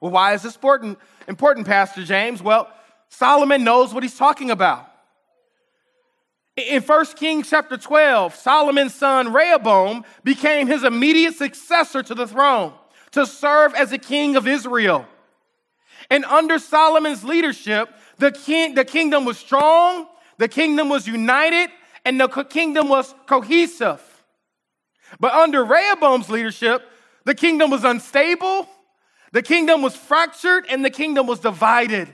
Well, 0.00 0.12
why 0.12 0.34
is 0.34 0.42
this 0.42 0.54
important, 0.54 0.98
important, 1.26 1.66
Pastor 1.66 2.04
James? 2.04 2.42
Well, 2.42 2.70
Solomon 3.08 3.64
knows 3.64 3.94
what 3.94 4.02
he's 4.02 4.16
talking 4.16 4.50
about. 4.50 4.86
In 6.56 6.82
1 6.82 7.06
Kings 7.16 7.48
chapter 7.48 7.76
12, 7.76 8.34
Solomon's 8.34 8.94
son 8.94 9.32
Rehoboam 9.32 10.04
became 10.24 10.66
his 10.66 10.84
immediate 10.84 11.36
successor 11.36 12.02
to 12.02 12.14
the 12.14 12.26
throne 12.26 12.72
to 13.12 13.26
serve 13.26 13.74
as 13.74 13.90
the 13.90 13.98
king 13.98 14.36
of 14.36 14.46
Israel. 14.46 15.06
And 16.10 16.24
under 16.24 16.58
Solomon's 16.58 17.22
leadership, 17.24 17.88
the, 18.18 18.32
king, 18.32 18.74
the 18.74 18.84
kingdom 18.84 19.24
was 19.24 19.38
strong, 19.38 20.06
the 20.38 20.48
kingdom 20.48 20.88
was 20.88 21.06
united, 21.06 21.70
and 22.04 22.20
the 22.20 22.28
kingdom 22.28 22.88
was 22.88 23.14
cohesive. 23.26 24.02
But 25.20 25.32
under 25.32 25.64
Rehoboam's 25.64 26.28
leadership, 26.28 26.82
the 27.24 27.34
kingdom 27.34 27.70
was 27.70 27.84
unstable, 27.84 28.68
the 29.32 29.42
kingdom 29.42 29.82
was 29.82 29.94
fractured 29.94 30.64
and 30.70 30.84
the 30.84 30.90
kingdom 30.90 31.26
was 31.26 31.40
divided. 31.40 32.12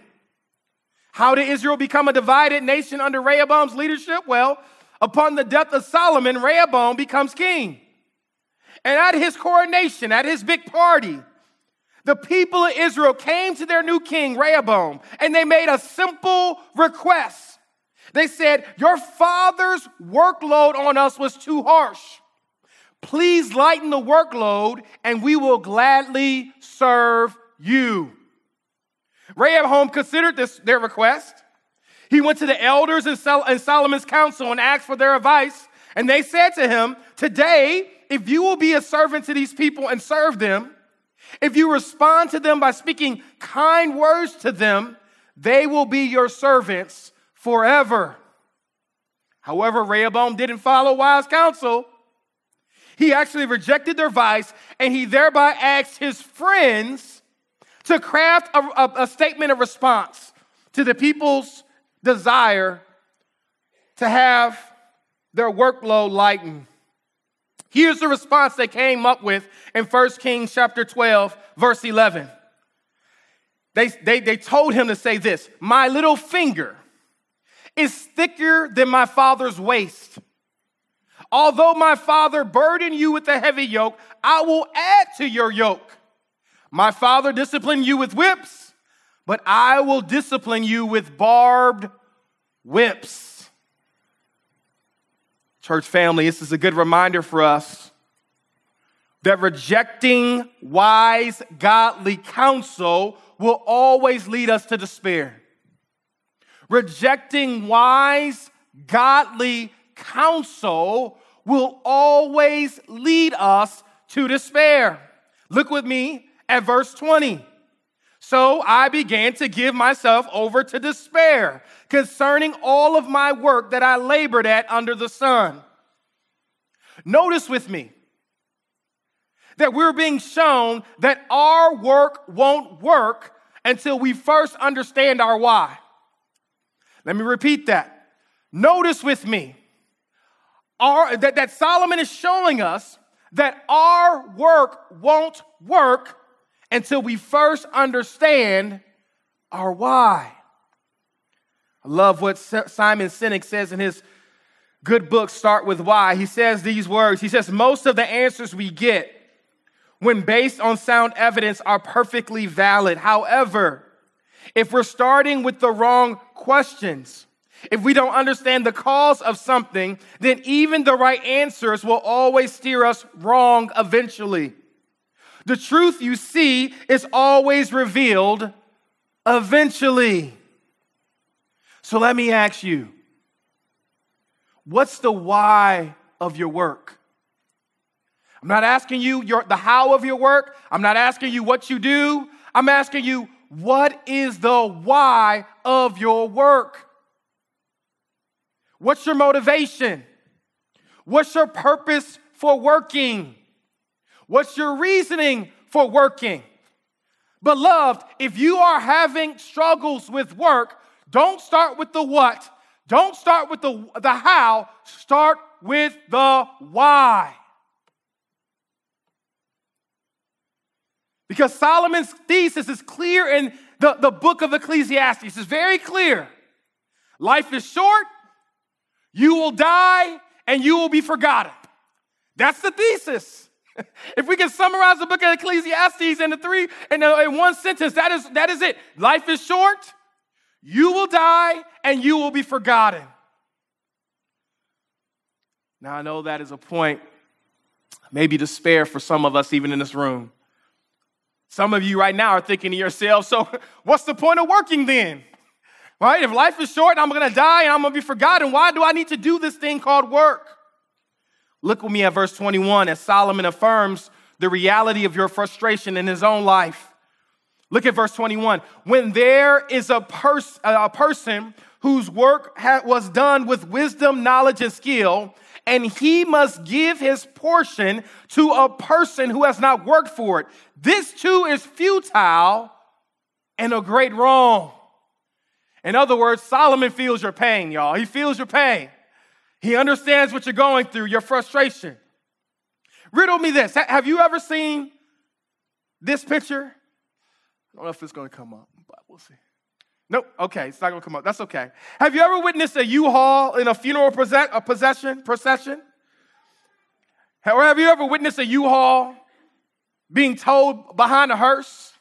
How 1.13 1.37
did 1.37 1.49
Israel 1.49 1.77
become 1.77 2.09
a 2.09 2.13
divided 2.13 2.65
nation 2.65 3.01
under 3.01 3.23
Rehoboam's 3.23 3.75
leadership? 3.75 4.27
Well, 4.27 4.59
upon 5.01 5.37
the 5.37 5.45
death 5.45 5.73
of 5.73 5.85
Solomon, 5.85 6.43
Rehoboam 6.43 6.97
becomes 6.97 7.35
king. 7.35 7.81
And 8.85 8.99
at 8.99 9.15
his 9.15 9.37
coronation, 9.37 10.11
at 10.11 10.25
his 10.25 10.43
big 10.43 10.67
party, 10.67 11.21
the 12.05 12.17
people 12.17 12.65
of 12.65 12.73
Israel 12.77 13.15
came 13.15 13.55
to 13.57 13.67
their 13.67 13.83
new 13.83 14.01
king, 14.01 14.37
Rehoboam, 14.37 15.01
and 15.21 15.35
they 15.35 15.45
made 15.45 15.69
a 15.69 15.79
simple 15.79 16.61
request. 16.77 17.59
They 18.13 18.27
said, 18.27 18.65
Your 18.77 18.99
father's 18.99 19.89
workload 20.03 20.75
on 20.75 20.97
us 20.97 21.19
was 21.19 21.37
too 21.37 21.63
harsh. 21.63 22.01
Please 23.01 23.55
lighten 23.55 23.91
the 23.91 24.01
workload 24.01 24.83
and 25.03 25.23
we 25.23 25.37
will 25.37 25.59
gladly 25.59 26.53
serve 26.61 27.37
you. 27.59 28.13
Rehoboam 29.37 29.89
considered 29.89 30.37
this 30.37 30.61
their 30.65 30.79
request. 30.79 31.35
He 32.11 32.21
went 32.21 32.39
to 32.39 32.47
the 32.47 32.63
elders 32.63 33.07
and 33.07 33.19
Solomon's 33.19 34.05
council 34.05 34.51
and 34.51 34.61
asked 34.61 34.85
for 34.85 34.97
their 34.97 35.17
advice. 35.17 35.69
And 35.97 36.09
they 36.09 36.23
said 36.23 36.51
to 36.51 36.69
him, 36.69 36.97
Today, 37.17 37.91
if 38.11 38.29
you 38.29 38.43
will 38.43 38.57
be 38.57 38.75
a 38.75 38.83
servant 38.83 39.25
to 39.27 39.35
these 39.35 39.53
people 39.53 39.89
and 39.89 40.01
serve 40.01 40.39
them, 40.39 40.74
if 41.41 41.57
you 41.57 41.73
respond 41.73 42.31
to 42.31 42.41
them 42.41 42.61
by 42.61 42.71
speaking 42.71 43.23
kind 43.39 43.97
words 43.97 44.35
to 44.37 44.53
them, 44.53 44.97
they 45.37 45.67
will 45.67 45.87
be 45.87 46.01
your 46.01 46.29
servants 46.29 47.13
forever. 47.35 48.17
However, 49.41 49.85
Rehoboam 49.85 50.37
didn't 50.37 50.59
follow 50.59 50.95
wise 50.95 51.27
counsel. 51.27 51.85
He 52.97 53.13
actually 53.13 53.47
rejected 53.47 53.97
their 53.97 54.07
advice 54.07 54.53
and 54.79 54.95
he 54.95 55.05
thereby 55.05 55.51
asked 55.51 55.99
his 55.99 56.23
friends 56.23 57.23
to 57.85 58.01
craft 58.01 58.55
a, 58.55 58.61
a, 58.61 59.03
a 59.03 59.07
statement 59.07 59.53
of 59.53 59.59
response 59.59 60.33
to 60.73 60.85
the 60.85 60.95
people's 60.95 61.63
desire 62.03 62.81
to 63.97 64.09
have 64.09 64.59
their 65.35 65.51
workload 65.51 66.11
lightened. 66.11 66.67
Here's 67.75 67.99
the 67.99 68.07
response 68.07 68.55
they 68.55 68.69
came 68.69 69.05
up 69.05 69.25
with 69.25 69.49
in 69.75 69.85
1 69.87 70.11
Kings 70.21 70.55
chapter 70.55 70.85
12, 70.85 71.37
verse 71.57 71.83
11. 71.83 72.31
They, 73.75 73.89
they, 73.89 74.21
they 74.21 74.37
told 74.37 74.75
him 74.75 74.87
to 74.87 74.95
say 74.95 75.19
this 75.19 75.51
My 75.59 75.89
little 75.89 76.15
finger 76.15 76.77
is 77.75 77.93
thicker 77.93 78.71
than 78.73 78.89
my 78.89 79.07
father's 79.07 79.59
waist. 79.59 80.21
Although 81.33 81.75
my 81.75 81.97
father 81.97 82.45
burdened 82.45 82.95
you 82.95 83.11
with 83.11 83.27
a 83.27 83.41
heavy 83.41 83.65
yoke, 83.65 83.99
I 84.23 84.43
will 84.43 84.69
add 84.73 85.09
to 85.17 85.29
your 85.29 85.51
yoke. 85.51 85.97
My 86.71 86.93
father 86.93 87.33
disciplined 87.33 87.87
you 87.87 87.97
with 87.97 88.15
whips, 88.15 88.73
but 89.27 89.43
I 89.45 89.81
will 89.81 90.01
discipline 90.01 90.63
you 90.63 90.87
with 90.87 91.19
barbed 91.19 91.89
whips. 92.63 93.34
Church 95.65 95.87
family, 95.87 96.27
this 96.27 96.43
is 96.43 96.53
a 96.53 96.59
good 96.59 96.75
reminder 96.75 97.23
for 97.23 97.41
us 97.41 97.91
that 99.23 99.41
rejecting 99.41 100.47
wise, 100.61 101.43
godly 101.59 102.19
counsel 102.19 103.17
will 103.39 103.63
always 103.65 104.29
lead 104.29 104.51
us 104.51 104.67
to 104.67 104.77
despair. 104.77 105.41
Rejecting 106.69 107.67
wise, 107.67 108.51
godly 108.87 109.73
counsel 109.95 111.17
will 111.47 111.81
always 111.83 112.79
lead 112.87 113.33
us 113.33 113.83
to 114.09 114.29
despair. 114.29 115.01
Look 115.49 115.71
with 115.71 115.87
me 115.87 116.27
at 116.47 116.65
verse 116.65 116.93
20. 116.93 117.43
So 118.27 118.63
I 118.63 118.89
began 118.89 119.35
to 119.35 119.49
give 119.49 119.75
myself 119.75 120.27
over 120.33 120.65
to 120.65 120.81
despair 120.81 121.63
concerning 121.91 122.55
all 122.63 122.97
of 122.97 123.07
my 123.07 123.33
work 123.33 123.73
that 123.73 123.83
I 123.83 123.97
labored 123.97 124.47
at 124.47 124.65
under 124.73 124.95
the 124.95 125.11
sun. 125.11 125.63
Notice 127.05 127.51
with 127.51 127.69
me 127.69 127.93
that 129.59 129.75
we're 129.75 129.93
being 129.93 130.19
shown 130.19 130.85
that 131.01 131.27
our 131.29 131.75
work 131.75 132.23
won't 132.27 132.81
work 132.81 133.33
until 133.63 133.99
we 133.99 134.15
first 134.15 134.57
understand 134.57 135.21
our 135.21 135.37
why. 135.37 135.77
Let 137.05 137.17
me 137.17 137.25
repeat 137.25 137.67
that. 137.67 138.07
Notice 138.51 139.05
with 139.05 139.27
me 139.27 139.55
our, 140.81 141.15
that, 141.19 141.37
that 141.37 141.51
Solomon 141.51 141.99
is 141.99 142.11
showing 142.11 142.63
us 142.63 142.99
that 143.33 143.63
our 143.69 144.31
work 144.31 144.87
won't 145.03 145.43
work 145.61 146.17
until 146.75 147.01
we 147.01 147.15
first 147.17 147.67
understand 147.73 148.81
our 149.53 149.73
why. 149.73 150.33
I 151.85 151.89
love 151.89 152.21
what 152.21 152.37
Simon 152.37 153.09
Sinek 153.09 153.45
says 153.45 153.73
in 153.73 153.79
his 153.79 154.03
good 154.83 155.09
book, 155.09 155.31
Start 155.31 155.67
With 155.67 155.81
Why. 155.81 156.17
He 156.17 156.27
says 156.27 156.63
these 156.63 156.89
words 156.89 157.21
He 157.21 157.29
says, 157.29 157.49
Most 157.49 157.87
of 157.87 157.95
the 157.95 158.05
answers 158.05 158.55
we 158.55 158.71
get, 158.71 159.11
when 160.01 160.23
based 160.23 160.61
on 160.61 160.77
sound 160.77 161.13
evidence, 161.17 161.61
are 161.61 161.79
perfectly 161.79 162.47
valid. 162.47 162.99
However, 162.99 163.85
if 164.55 164.73
we're 164.73 164.83
starting 164.83 165.45
with 165.45 165.61
the 165.61 165.71
wrong 165.71 166.17
questions, 166.35 167.27
if 167.71 167.83
we 167.83 167.95
don't 167.95 168.15
understand 168.15 168.67
the 168.67 168.73
cause 168.73 169.23
of 169.23 169.39
something, 169.39 169.99
then 170.19 170.41
even 170.45 170.85
the 170.85 170.97
right 170.97 171.23
answers 171.25 171.85
will 171.85 171.99
always 171.99 172.53
steer 172.53 172.85
us 172.85 173.07
wrong 173.15 173.71
eventually. 173.77 174.55
The 175.47 175.57
truth 175.57 176.01
you 176.01 176.17
see 176.17 176.75
is 176.89 177.07
always 177.13 177.73
revealed 177.73 178.51
eventually. 179.27 180.33
So 181.83 181.99
let 181.99 182.17
me 182.17 182.33
ask 182.33 182.63
you 182.63 182.89
what's 184.65 184.99
the 184.99 185.13
why 185.13 185.95
of 186.21 186.37
your 186.37 186.49
work? 186.49 186.99
I'm 188.45 188.49
not 188.49 188.65
asking 188.65 189.01
you 189.01 189.23
your, 189.23 189.43
the 189.45 189.57
how 189.57 189.95
of 189.95 190.05
your 190.05 190.17
work. 190.17 190.57
I'm 190.71 190.83
not 190.83 190.97
asking 190.97 191.33
you 191.33 191.43
what 191.43 191.71
you 191.71 191.79
do. 191.79 192.29
I'm 192.55 192.69
asking 192.69 193.05
you, 193.05 193.29
what 193.49 194.03
is 194.07 194.39
the 194.39 194.67
why 194.67 195.47
of 195.65 195.99
your 195.99 196.29
work? 196.29 196.79
What's 198.79 199.07
your 199.07 199.15
motivation? 199.15 200.05
What's 201.05 201.35
your 201.35 201.47
purpose 201.47 202.19
for 202.35 202.61
working? 202.61 203.35
What's 204.27 204.57
your 204.57 204.77
reasoning 204.77 205.51
for 205.67 205.89
working? 205.89 206.43
Beloved, 207.43 208.03
if 208.19 208.39
you 208.39 208.57
are 208.57 208.81
having 208.81 209.39
struggles 209.39 210.11
with 210.11 210.37
work, 210.37 210.77
don't 211.11 211.41
start 211.41 211.79
with 211.79 211.93
the 211.93 212.03
what, 212.03 212.49
don't 212.89 213.15
start 213.15 213.51
with 213.51 213.61
the, 213.61 213.87
the 214.01 214.15
how, 214.15 214.69
start 214.85 215.39
with 215.63 215.95
the 216.09 216.47
why. 216.61 217.35
Because 221.29 221.55
Solomon's 221.55 222.13
thesis 222.29 222.69
is 222.69 222.81
clear 222.83 223.29
in 223.29 223.53
the, 223.81 223.95
the 223.95 224.11
book 224.11 224.43
of 224.43 224.53
Ecclesiastes. 224.53 225.37
It's 225.37 225.47
very 225.47 225.79
clear. 225.79 226.29
Life 227.19 227.53
is 227.53 227.67
short, 227.67 228.07
you 229.13 229.35
will 229.37 229.51
die, 229.51 230.19
and 230.47 230.65
you 230.65 230.77
will 230.77 230.89
be 230.89 231.01
forgotten. 231.01 231.53
That's 232.37 232.61
the 232.61 232.71
thesis. 232.71 233.44
if 234.17 234.27
we 234.27 234.37
can 234.37 234.49
summarize 234.49 234.99
the 234.99 235.07
book 235.07 235.23
of 235.23 235.35
Ecclesiastes 235.35 236.21
in 236.21 236.31
the 236.31 236.37
three 236.37 236.69
in, 236.91 237.01
the, 237.01 237.23
in 237.23 237.37
one 237.37 237.55
sentence, 237.55 237.95
that 237.95 238.13
is 238.13 238.29
that 238.31 238.51
is 238.51 238.63
it. 238.63 238.77
Life 238.97 239.29
is 239.29 239.45
short, 239.45 239.79
you 240.63 240.93
will 240.93 241.07
die, 241.07 241.63
and 241.83 242.03
you 242.03 242.17
will 242.17 242.31
be 242.31 242.43
forgotten. 242.43 243.03
Now 245.81 245.95
I 245.95 246.03
know 246.03 246.23
that 246.23 246.41
is 246.41 246.51
a 246.51 246.57
point, 246.57 247.01
maybe 248.11 248.37
despair 248.37 248.87
for 248.87 249.01
some 249.01 249.25
of 249.27 249.37
us, 249.37 249.53
even 249.53 249.73
in 249.73 249.79
this 249.79 249.95
room. 249.95 250.33
Some 251.49 251.75
of 251.75 251.83
you 251.83 252.01
right 252.01 252.15
now 252.15 252.31
are 252.31 252.41
thinking 252.41 252.73
to 252.73 252.77
yourself, 252.77 253.27
so 253.27 253.49
what's 253.85 254.05
the 254.05 254.15
point 254.15 254.41
of 254.41 254.49
working 254.49 254.87
then? 254.87 255.23
Right? 256.01 256.23
If 256.23 256.33
life 256.33 256.59
is 256.59 256.73
short, 256.73 256.99
I'm 256.99 257.09
going 257.09 257.29
to 257.29 257.35
die 257.35 257.63
and 257.63 257.73
I'm 257.73 257.83
going 257.83 257.95
to 257.95 258.01
be 258.01 258.05
forgotten. 258.05 258.51
Why 258.51 258.73
do 258.73 258.83
I 258.83 258.93
need 258.93 259.09
to 259.09 259.17
do 259.17 259.39
this 259.39 259.55
thing 259.55 259.79
called 259.79 260.11
work? 260.11 260.54
Look 261.65 261.83
with 261.83 261.93
me 261.93 262.03
at 262.05 262.13
verse 262.13 262.37
21 262.37 262.91
as 262.91 263.01
Solomon 263.01 263.47
affirms 263.47 264.11
the 264.39 264.51
reality 264.51 265.07
of 265.07 265.17
your 265.17 265.29
frustration 265.29 265.97
in 265.97 266.07
his 266.07 266.23
own 266.23 266.45
life. 266.45 266.93
Look 267.71 267.87
at 267.87 267.95
verse 267.95 268.15
21. 268.15 268.61
When 268.85 269.13
there 269.13 269.65
is 269.69 269.89
a, 269.89 270.03
pers- 270.03 270.61
a 270.63 270.91
person 270.91 271.55
whose 271.81 272.11
work 272.11 272.59
ha- 272.59 272.83
was 272.85 273.09
done 273.09 273.47
with 273.47 273.67
wisdom, 273.67 274.23
knowledge, 274.23 274.61
and 274.61 274.71
skill, 274.71 275.35
and 275.67 275.87
he 275.87 276.27
must 276.27 276.65
give 276.65 277.01
his 277.01 277.27
portion 277.35 278.05
to 278.29 278.51
a 278.51 278.69
person 278.69 279.31
who 279.31 279.45
has 279.45 279.59
not 279.59 279.87
worked 279.87 280.11
for 280.11 280.41
it. 280.41 280.47
This 280.77 281.15
too 281.15 281.47
is 281.47 281.65
futile 281.65 282.71
and 283.57 283.73
a 283.73 283.81
great 283.81 284.13
wrong. 284.13 284.71
In 285.83 285.97
other 285.97 286.15
words, 286.15 286.43
Solomon 286.43 286.91
feels 286.91 287.23
your 287.23 287.33
pain, 287.33 287.73
y'all. 287.73 287.95
He 287.95 288.05
feels 288.05 288.37
your 288.37 288.47
pain. 288.47 288.91
He 289.65 289.77
understands 289.77 290.31
what 290.31 290.45
you're 290.45 290.53
going 290.53 290.85
through, 290.85 291.07
your 291.07 291.23
frustration. 291.23 291.97
Riddle 293.13 293.39
me 293.39 293.51
this. 293.51 293.75
Have 293.75 294.07
you 294.07 294.19
ever 294.19 294.39
seen 294.39 294.91
this 296.03 296.23
picture? 296.23 296.65
I 296.65 297.77
don't 297.77 297.85
know 297.85 297.91
if 297.91 298.03
it's 298.03 298.13
going 298.13 298.29
to 298.29 298.37
come 298.37 298.53
up, 298.53 298.69
but 298.87 298.99
we'll 299.09 299.19
see. 299.19 299.33
Nope. 300.11 300.27
Okay, 300.39 300.69
it's 300.69 300.83
not 300.83 300.91
gonna 300.91 301.01
come 301.01 301.17
up. 301.17 301.25
That's 301.25 301.41
okay. 301.41 301.71
Have 301.99 302.15
you 302.15 302.21
ever 302.21 302.41
witnessed 302.41 302.77
a 302.77 302.85
U-Haul 302.85 303.57
in 303.57 303.67
a 303.67 303.75
funeral 303.75 304.11
procession, 304.11 304.51
a 304.53 304.61
possession 304.61 305.23
procession? 305.23 305.81
Or 307.47 307.63
have 307.63 307.79
you 307.79 307.89
ever 307.89 308.05
witnessed 308.05 308.39
a 308.39 308.45
U-Haul 308.45 309.17
being 310.13 310.37
towed 310.37 310.95
behind 310.95 311.33
a 311.33 311.39
hearse? 311.39 311.95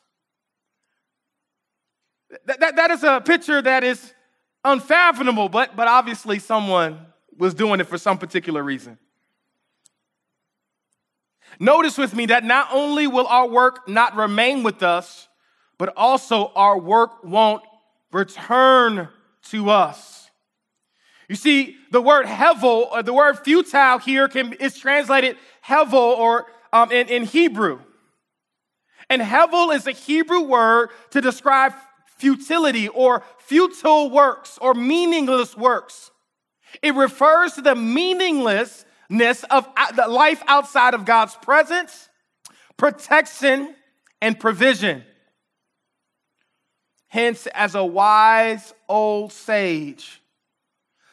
That, 2.46 2.60
that, 2.60 2.76
that 2.76 2.92
is 2.92 3.04
a 3.06 3.22
picture 3.22 3.62
that 3.62 3.86
is 3.86 4.14
unfathomable, 4.66 5.48
but, 5.48 5.78
but 5.78 5.88
obviously 5.88 6.40
someone 6.40 7.13
was 7.38 7.54
doing 7.54 7.80
it 7.80 7.88
for 7.88 7.98
some 7.98 8.18
particular 8.18 8.64
reason. 8.64 8.98
Notice 11.60 11.98
with 11.98 12.16
me 12.16 12.28
that 12.28 12.44
not 12.44 12.70
only 12.72 13.08
will 13.08 13.28
our 13.28 13.48
work 13.48 13.88
not 13.88 14.16
remain 14.16 14.64
with 14.64 14.82
us, 14.82 15.28
but 15.78 15.94
also 15.96 16.52
our 16.56 16.78
work 16.78 17.24
won't 17.24 17.64
return 18.12 19.10
to 19.50 19.70
us. 19.70 20.30
You 21.30 21.36
see, 21.36 21.78
the 21.92 22.02
word 22.02 22.26
hevel, 22.26 22.92
or 22.92 23.04
the 23.04 23.14
word 23.14 23.40
futile 23.40 23.98
here 24.00 24.28
can, 24.28 24.54
is 24.54 24.78
translated 24.78 25.38
hevel 25.66 25.94
or 25.94 26.48
um, 26.72 26.92
in, 26.92 27.08
in 27.08 27.24
Hebrew. 27.24 27.80
And 29.10 29.22
hevel 29.22 29.76
is 29.76 29.88
a 29.88 29.92
Hebrew 29.92 30.42
word 30.42 30.90
to 31.12 31.22
describe 31.22 31.74
futility 32.18 32.88
or 32.88 33.24
futile 33.40 34.10
works 34.10 34.58
or 34.62 34.74
meaningless 34.74 35.58
works. 35.58 36.12
It 36.82 36.96
refers 36.96 37.54
to 37.54 37.62
the 37.62 37.76
meaninglessness 37.76 39.44
of 39.50 39.68
life 40.08 40.42
outside 40.48 40.94
of 40.94 41.06
God's 41.06 41.36
presence, 41.36 42.10
protection, 42.78 43.76
and 44.22 44.40
provision. 44.40 45.04
Hence, 47.08 47.48
as 47.54 47.76
a 47.76 47.86
wise 47.86 48.74
old 48.90 49.32
sage, 49.32 50.22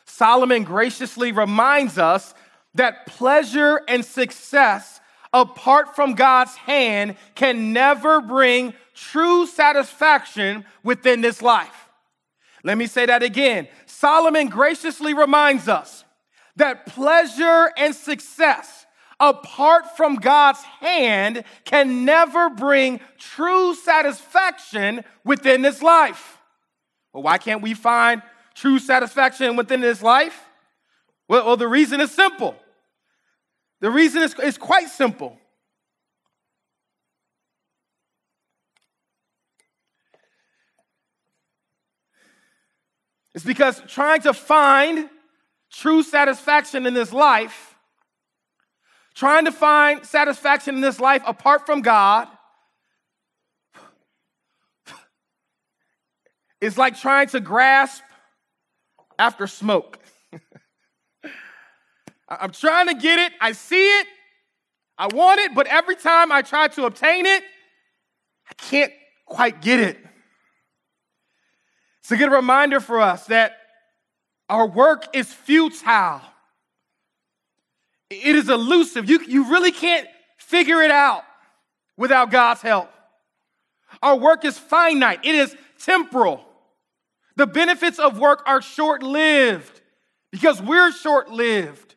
Solomon 0.06 0.64
graciously 0.64 1.32
reminds 1.32 1.98
us 1.98 2.34
that 2.74 3.06
pleasure 3.06 3.82
and 3.86 4.04
success 4.04 5.00
apart 5.32 5.94
from 5.94 6.14
God's 6.14 6.54
hand 6.56 7.16
can 7.34 7.72
never 7.72 8.20
bring 8.20 8.74
true 8.94 9.46
satisfaction 9.46 10.64
within 10.82 11.20
this 11.20 11.42
life. 11.42 11.88
Let 12.62 12.76
me 12.76 12.86
say 12.86 13.06
that 13.06 13.22
again. 13.22 13.68
Solomon 14.00 14.48
graciously 14.48 15.12
reminds 15.12 15.68
us 15.68 16.06
that 16.56 16.86
pleasure 16.86 17.70
and 17.76 17.94
success 17.94 18.86
apart 19.20 19.94
from 19.94 20.14
God's 20.14 20.62
hand 20.62 21.44
can 21.66 22.06
never 22.06 22.48
bring 22.48 23.00
true 23.18 23.74
satisfaction 23.74 25.04
within 25.22 25.60
this 25.60 25.82
life. 25.82 26.38
Well, 27.12 27.22
why 27.22 27.36
can't 27.36 27.60
we 27.60 27.74
find 27.74 28.22
true 28.54 28.78
satisfaction 28.78 29.54
within 29.54 29.82
this 29.82 30.00
life? 30.00 30.46
Well, 31.28 31.44
well 31.44 31.56
the 31.58 31.68
reason 31.68 32.00
is 32.00 32.10
simple. 32.10 32.56
The 33.80 33.90
reason 33.90 34.22
is, 34.22 34.34
is 34.38 34.56
quite 34.56 34.88
simple. 34.88 35.38
It's 43.34 43.44
because 43.44 43.80
trying 43.86 44.22
to 44.22 44.32
find 44.32 45.08
true 45.72 46.02
satisfaction 46.02 46.86
in 46.86 46.94
this 46.94 47.12
life 47.12 47.70
trying 49.14 49.44
to 49.44 49.52
find 49.52 50.04
satisfaction 50.06 50.76
in 50.76 50.80
this 50.80 50.98
life 50.98 51.22
apart 51.26 51.66
from 51.66 51.82
God 51.82 52.26
is 56.60 56.78
like 56.78 56.98
trying 56.98 57.28
to 57.28 57.40
grasp 57.40 58.02
after 59.18 59.46
smoke. 59.46 59.98
I'm 62.28 62.52
trying 62.52 62.88
to 62.88 62.94
get 62.94 63.18
it, 63.18 63.32
I 63.40 63.52
see 63.52 64.00
it, 64.00 64.06
I 64.96 65.08
want 65.08 65.40
it, 65.40 65.54
but 65.54 65.66
every 65.66 65.96
time 65.96 66.32
I 66.32 66.42
try 66.42 66.68
to 66.68 66.84
obtain 66.84 67.26
it, 67.26 67.42
I 68.48 68.54
can't 68.56 68.92
quite 69.26 69.60
get 69.60 69.80
it. 69.80 69.98
It's 72.00 72.10
a 72.10 72.16
good 72.16 72.32
reminder 72.32 72.80
for 72.80 73.00
us 73.00 73.26
that 73.26 73.56
our 74.48 74.66
work 74.66 75.06
is 75.14 75.32
futile. 75.32 76.20
It 78.10 78.34
is 78.34 78.48
elusive. 78.48 79.08
You, 79.08 79.20
you 79.26 79.50
really 79.50 79.72
can't 79.72 80.08
figure 80.36 80.82
it 80.82 80.90
out 80.90 81.24
without 81.96 82.30
God's 82.30 82.62
help. 82.62 82.90
Our 84.02 84.16
work 84.16 84.44
is 84.44 84.58
finite, 84.58 85.20
it 85.24 85.34
is 85.34 85.54
temporal. 85.78 86.44
The 87.36 87.46
benefits 87.46 87.98
of 87.98 88.18
work 88.18 88.42
are 88.46 88.60
short 88.60 89.02
lived 89.02 89.80
because 90.30 90.60
we're 90.60 90.92
short 90.92 91.30
lived. 91.30 91.94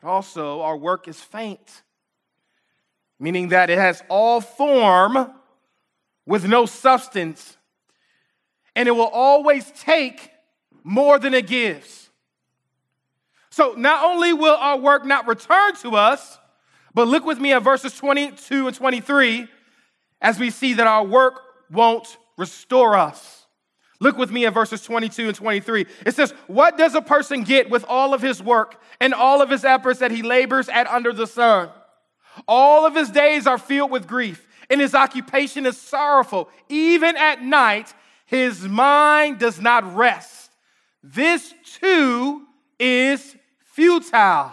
But 0.00 0.08
also, 0.08 0.60
our 0.60 0.76
work 0.76 1.08
is 1.08 1.20
faint, 1.20 1.82
meaning 3.18 3.48
that 3.48 3.70
it 3.70 3.78
has 3.78 4.02
all 4.08 4.40
form 4.40 5.32
with 6.26 6.46
no 6.46 6.66
substance, 6.66 7.56
and 8.78 8.86
it 8.86 8.92
will 8.92 9.08
always 9.08 9.72
take 9.72 10.30
more 10.84 11.18
than 11.18 11.34
it 11.34 11.48
gives. 11.48 12.10
So 13.50 13.74
not 13.76 14.04
only 14.04 14.32
will 14.32 14.54
our 14.54 14.78
work 14.78 15.04
not 15.04 15.26
return 15.26 15.74
to 15.82 15.96
us, 15.96 16.38
but 16.94 17.08
look 17.08 17.24
with 17.24 17.40
me 17.40 17.52
at 17.52 17.64
verses 17.64 17.96
22 17.96 18.68
and 18.68 18.76
23 18.76 19.48
as 20.20 20.38
we 20.38 20.50
see 20.50 20.74
that 20.74 20.86
our 20.86 21.04
work 21.04 21.40
won't 21.72 22.18
restore 22.36 22.96
us. 22.96 23.46
Look 23.98 24.16
with 24.16 24.30
me 24.30 24.46
at 24.46 24.54
verses 24.54 24.84
22 24.84 25.26
and 25.26 25.34
23. 25.34 25.86
It 26.06 26.14
says, 26.14 26.32
What 26.46 26.78
does 26.78 26.94
a 26.94 27.02
person 27.02 27.42
get 27.42 27.70
with 27.70 27.84
all 27.88 28.14
of 28.14 28.22
his 28.22 28.40
work 28.40 28.80
and 29.00 29.12
all 29.12 29.42
of 29.42 29.50
his 29.50 29.64
efforts 29.64 29.98
that 29.98 30.12
he 30.12 30.22
labors 30.22 30.68
at 30.68 30.86
under 30.86 31.12
the 31.12 31.26
sun? 31.26 31.70
All 32.46 32.86
of 32.86 32.94
his 32.94 33.10
days 33.10 33.48
are 33.48 33.58
filled 33.58 33.90
with 33.90 34.06
grief, 34.06 34.46
and 34.70 34.80
his 34.80 34.94
occupation 34.94 35.66
is 35.66 35.76
sorrowful. 35.76 36.48
Even 36.68 37.16
at 37.16 37.42
night, 37.42 37.92
his 38.28 38.60
mind 38.68 39.38
does 39.38 39.58
not 39.58 39.96
rest. 39.96 40.50
This 41.02 41.54
too 41.80 42.44
is 42.78 43.34
futile. 43.72 44.52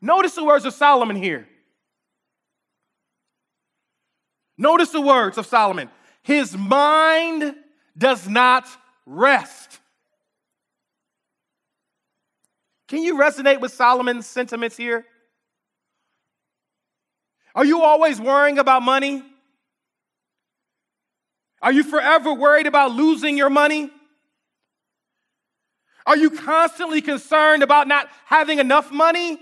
Notice 0.00 0.34
the 0.34 0.44
words 0.44 0.64
of 0.64 0.74
Solomon 0.74 1.14
here. 1.14 1.46
Notice 4.58 4.90
the 4.90 5.00
words 5.00 5.38
of 5.38 5.46
Solomon. 5.46 5.88
His 6.24 6.56
mind 6.56 7.54
does 7.96 8.28
not 8.28 8.66
rest. 9.06 9.78
Can 12.88 13.04
you 13.04 13.18
resonate 13.18 13.60
with 13.60 13.70
Solomon's 13.70 14.26
sentiments 14.26 14.76
here? 14.76 15.06
Are 17.54 17.64
you 17.64 17.82
always 17.82 18.20
worrying 18.20 18.58
about 18.58 18.82
money? 18.82 19.22
Are 21.62 21.72
you 21.72 21.82
forever 21.82 22.32
worried 22.32 22.66
about 22.66 22.92
losing 22.92 23.36
your 23.36 23.50
money? 23.50 23.90
Are 26.06 26.16
you 26.16 26.30
constantly 26.30 27.02
concerned 27.02 27.62
about 27.62 27.86
not 27.86 28.08
having 28.24 28.58
enough 28.58 28.90
money? 28.90 29.38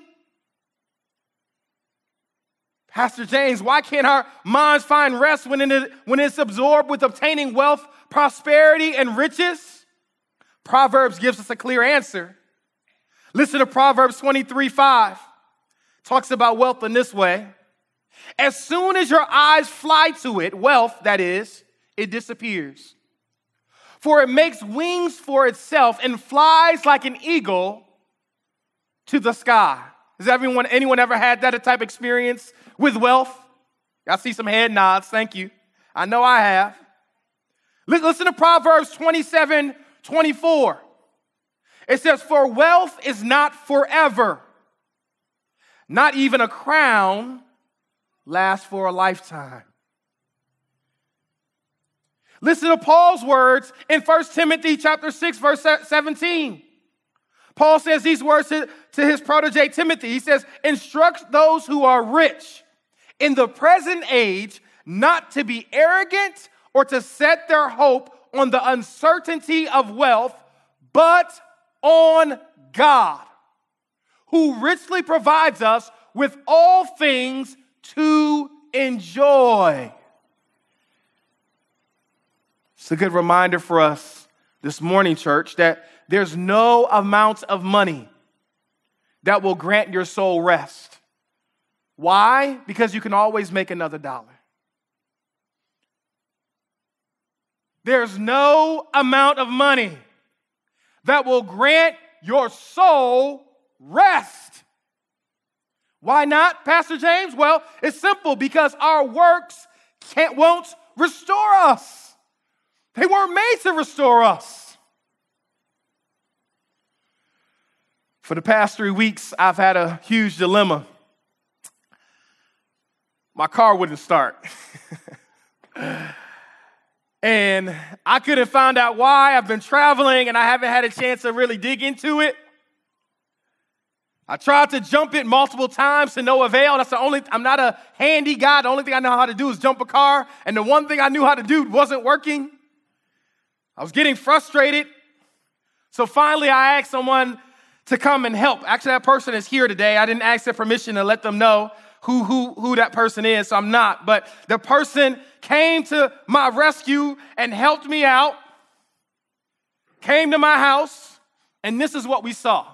Pastor 2.89 3.25
James, 3.25 3.63
why 3.63 3.81
can't 3.81 4.07
our 4.07 4.27
minds 4.45 4.85
find 4.85 5.21
rest 5.21 5.47
when, 5.47 5.61
it, 5.61 5.93
when 6.05 6.19
it's 6.19 6.39
absorbed 6.39 6.91
with 6.91 7.03
obtaining 7.03 7.55
wealth, 7.55 7.87
prosperity, 8.11 8.97
and 8.97 9.17
riches? 9.17 9.87
Proverbs 10.65 11.19
gives 11.19 11.39
us 11.39 11.49
a 11.49 11.57
clear 11.57 11.83
answer. 11.83 12.37
Listen 13.35 13.61
to 13.61 13.67
Proverbs 13.67 14.19
23 14.19 14.69
5. 14.69 15.19
Talks 16.03 16.31
about 16.31 16.57
wealth 16.57 16.83
in 16.83 16.93
this 16.93 17.15
way. 17.15 17.47
As 18.39 18.59
soon 18.59 18.97
as 18.97 19.11
your 19.11 19.25
eyes 19.31 19.69
fly 19.69 20.11
to 20.23 20.41
it, 20.41 20.55
wealth, 20.55 20.95
that 21.05 21.21
is, 21.21 21.63
it 21.99 22.11
disappears. 22.11 22.95
For 23.99 24.23
it 24.23 24.29
makes 24.29 24.63
wings 24.63 25.19
for 25.19 25.49
itself 25.49 25.99
and 26.03 26.21
flies 26.21 26.87
like 26.87 27.05
an 27.05 27.19
eagle 27.21 27.83
to 29.07 29.19
the 29.19 29.33
sky. 29.33 29.83
Has 30.19 30.29
everyone, 30.29 30.67
anyone 30.67 31.01
ever 31.01 31.19
had 31.19 31.41
that 31.41 31.53
type 31.65 31.81
of 31.81 31.83
experience 31.83 32.53
with 32.79 32.97
wealth? 32.97 33.37
I 34.09 34.17
see 34.17 34.33
some 34.33 34.47
head 34.47 34.71
nods. 34.71 35.09
Thank 35.09 35.35
you. 35.35 35.51
I 35.95 36.07
know 36.07 36.23
I 36.23 36.41
have. 36.41 36.77
Listen 37.89 38.27
to 38.27 38.33
Proverbs 38.33 38.91
27 38.93 39.75
24. 40.05 40.81
It 41.89 42.01
says, 42.01 42.23
For 42.23 42.47
wealth 42.47 42.99
is 43.05 43.25
not 43.25 43.55
forever, 43.67 44.41
not 45.89 46.15
even 46.15 46.41
a 46.41 46.49
crown 46.49 47.43
lasts 48.25 48.67
for 48.67 48.87
a 48.87 48.93
lifetime. 48.93 49.65
Listen 52.41 52.69
to 52.71 52.79
Paul's 52.79 53.25
words 53.25 53.73
in 53.89 54.01
1 54.01 54.25
Timothy 54.27 54.77
chapter 54.77 55.11
6 55.11 55.39
verse 55.39 55.67
17. 55.85 56.63
Paul 57.55 57.81
says 57.81 58.03
these 58.03 58.23
words 58.23 58.49
to, 58.51 58.69
to 58.93 59.05
his 59.05 59.21
protege 59.21 59.69
Timothy. 59.69 60.11
He 60.11 60.21
says, 60.21 60.47
"Instruct 60.63 61.33
those 61.33 61.67
who 61.67 61.85
are 61.85 62.03
rich 62.03 62.63
in 63.19 63.35
the 63.35 63.49
present 63.49 64.05
age 64.13 64.63
not 64.87 65.33
to 65.33 65.45
be 65.45 65.67
arrogant 65.73 66.49
or 66.73 66.85
to 66.85 67.01
set 67.01 67.49
their 67.49 67.69
hope 67.69 68.15
on 68.33 68.51
the 68.51 68.71
uncertainty 68.71 69.69
of 69.69 69.91
wealth, 69.91 70.35
but 70.93 71.33
on 71.83 72.39
God, 72.73 73.25
who 74.29 74.61
richly 74.61 75.03
provides 75.03 75.63
us 75.63 75.91
with 76.15 76.37
all 76.47 76.85
things 76.85 77.57
to 77.83 78.51
enjoy. 78.73 79.93
It's 82.79 82.93
a 82.93 82.97
good 82.97 83.13
reminder 83.13 83.59
for 83.59 83.81
us 83.81 84.29
this 84.63 84.81
morning, 84.81 85.17
church, 85.17 85.57
that 85.57 85.85
there's 86.09 86.37
no 86.37 86.87
amount 86.87 87.43
of 87.45 87.65
money 87.65 88.09
that 89.25 89.43
will 89.43 89.57
grant 89.57 89.93
your 89.93 90.05
soul 90.05 90.43
rest. 90.43 90.97
Why? 91.97 92.61
Because 92.69 92.95
you 92.95 93.01
can 93.01 93.13
always 93.13 93.51
make 93.51 93.73
another 93.73 93.99
dollar. 93.99 94.27
There's 97.83 98.17
no 98.17 98.87
amount 98.95 99.39
of 99.39 99.49
money 99.49 99.99
that 101.05 101.27
will 101.27 101.43
grant 101.43 101.97
your 102.23 102.49
soul 102.49 103.43
rest. 103.81 104.63
Why 106.01 106.27
not, 106.27 106.65
Pastor 106.65 106.97
James? 106.97 107.35
Well, 107.35 107.65
it's 107.83 107.99
simple 107.99 108.37
because 108.37 108.75
our 108.79 109.05
works 109.05 109.67
can't, 110.11 110.37
won't 110.37 110.69
restore 110.97 111.55
us. 111.55 112.08
They 112.99 113.07
weren't 113.07 113.33
made 113.33 113.57
to 113.63 113.73
restore 113.75 114.25
us. 114.25 114.77
For 118.23 118.35
the 118.35 118.43
past 118.43 118.77
three 118.77 118.91
weeks, 118.91 119.33
I've 119.39 119.57
had 119.57 119.77
a 119.77 120.01
huge 120.03 120.37
dilemma. 120.37 120.85
My 123.37 123.47
car 123.47 123.77
wouldn't 123.77 124.01
start. 124.01 124.45
and 127.23 127.75
I 128.05 128.19
couldn't 128.19 128.49
find 128.49 128.77
out 128.77 128.97
why. 128.97 129.37
I've 129.37 129.47
been 129.47 129.61
traveling 129.61 130.29
and 130.29 130.37
I 130.37 130.45
haven't 130.45 130.69
had 130.69 130.85
a 130.85 130.91
chance 130.91 131.23
to 131.23 131.33
really 131.33 131.57
dig 131.57 131.85
into 131.85 132.19
it. 132.21 132.35
I 134.27 134.39
tried 134.39 134.71
to 134.71 134.81
jump 134.81 135.15
it 135.15 135.25
multiple 135.25 135.69
times 135.69 136.15
to 136.15 136.23
no 136.23 136.43
avail. 136.43 136.79
That's 136.79 136.91
the 136.91 136.99
only, 136.99 137.23
I'm 137.31 137.45
not 137.45 137.61
a 137.61 137.79
handy 137.95 138.35
guy. 138.35 138.63
The 138.63 138.69
only 138.69 138.83
thing 138.83 138.93
I 138.93 138.99
know 138.99 139.13
how 139.13 139.27
to 139.27 139.35
do 139.35 139.51
is 139.51 139.59
jump 139.59 139.81
a 139.81 139.87
car. 139.87 140.27
And 140.45 140.57
the 140.57 140.65
one 140.65 140.89
thing 140.89 140.99
I 140.99 141.09
knew 141.09 141.25
how 141.25 141.37
to 141.37 141.45
do 141.45 141.63
wasn't 141.63 142.03
working. 142.03 142.51
I 143.79 143.83
was 143.83 143.93
getting 143.93 144.17
frustrated. 144.17 144.89
So 145.93 146.05
finally, 146.05 146.49
I 146.49 146.79
asked 146.79 146.91
someone 146.91 147.39
to 147.87 147.97
come 147.97 148.25
and 148.25 148.35
help. 148.35 148.63
Actually, 148.67 148.91
that 148.91 149.05
person 149.05 149.35
is 149.35 149.47
here 149.47 149.69
today. 149.69 149.97
I 149.97 150.05
didn't 150.05 150.23
ask 150.23 150.45
their 150.45 150.53
permission 150.53 150.97
to 150.97 151.05
let 151.05 151.23
them 151.23 151.39
know 151.39 151.71
who, 152.03 152.25
who, 152.25 152.55
who 152.55 152.77
that 152.77 152.93
person 152.93 153.25
is, 153.25 153.49
so 153.49 153.57
I'm 153.57 153.71
not. 153.71 154.05
But 154.05 154.27
the 154.49 154.59
person 154.59 155.21
came 155.41 155.85
to 155.85 156.13
my 156.27 156.49
rescue 156.49 157.17
and 157.37 157.55
helped 157.55 157.87
me 157.87 158.05
out, 158.05 158.35
came 160.01 160.33
to 160.33 160.39
my 160.39 160.57
house, 160.59 161.21
and 161.63 161.81
this 161.81 161.95
is 161.95 162.07
what 162.07 162.25
we 162.25 162.33
saw. 162.33 162.67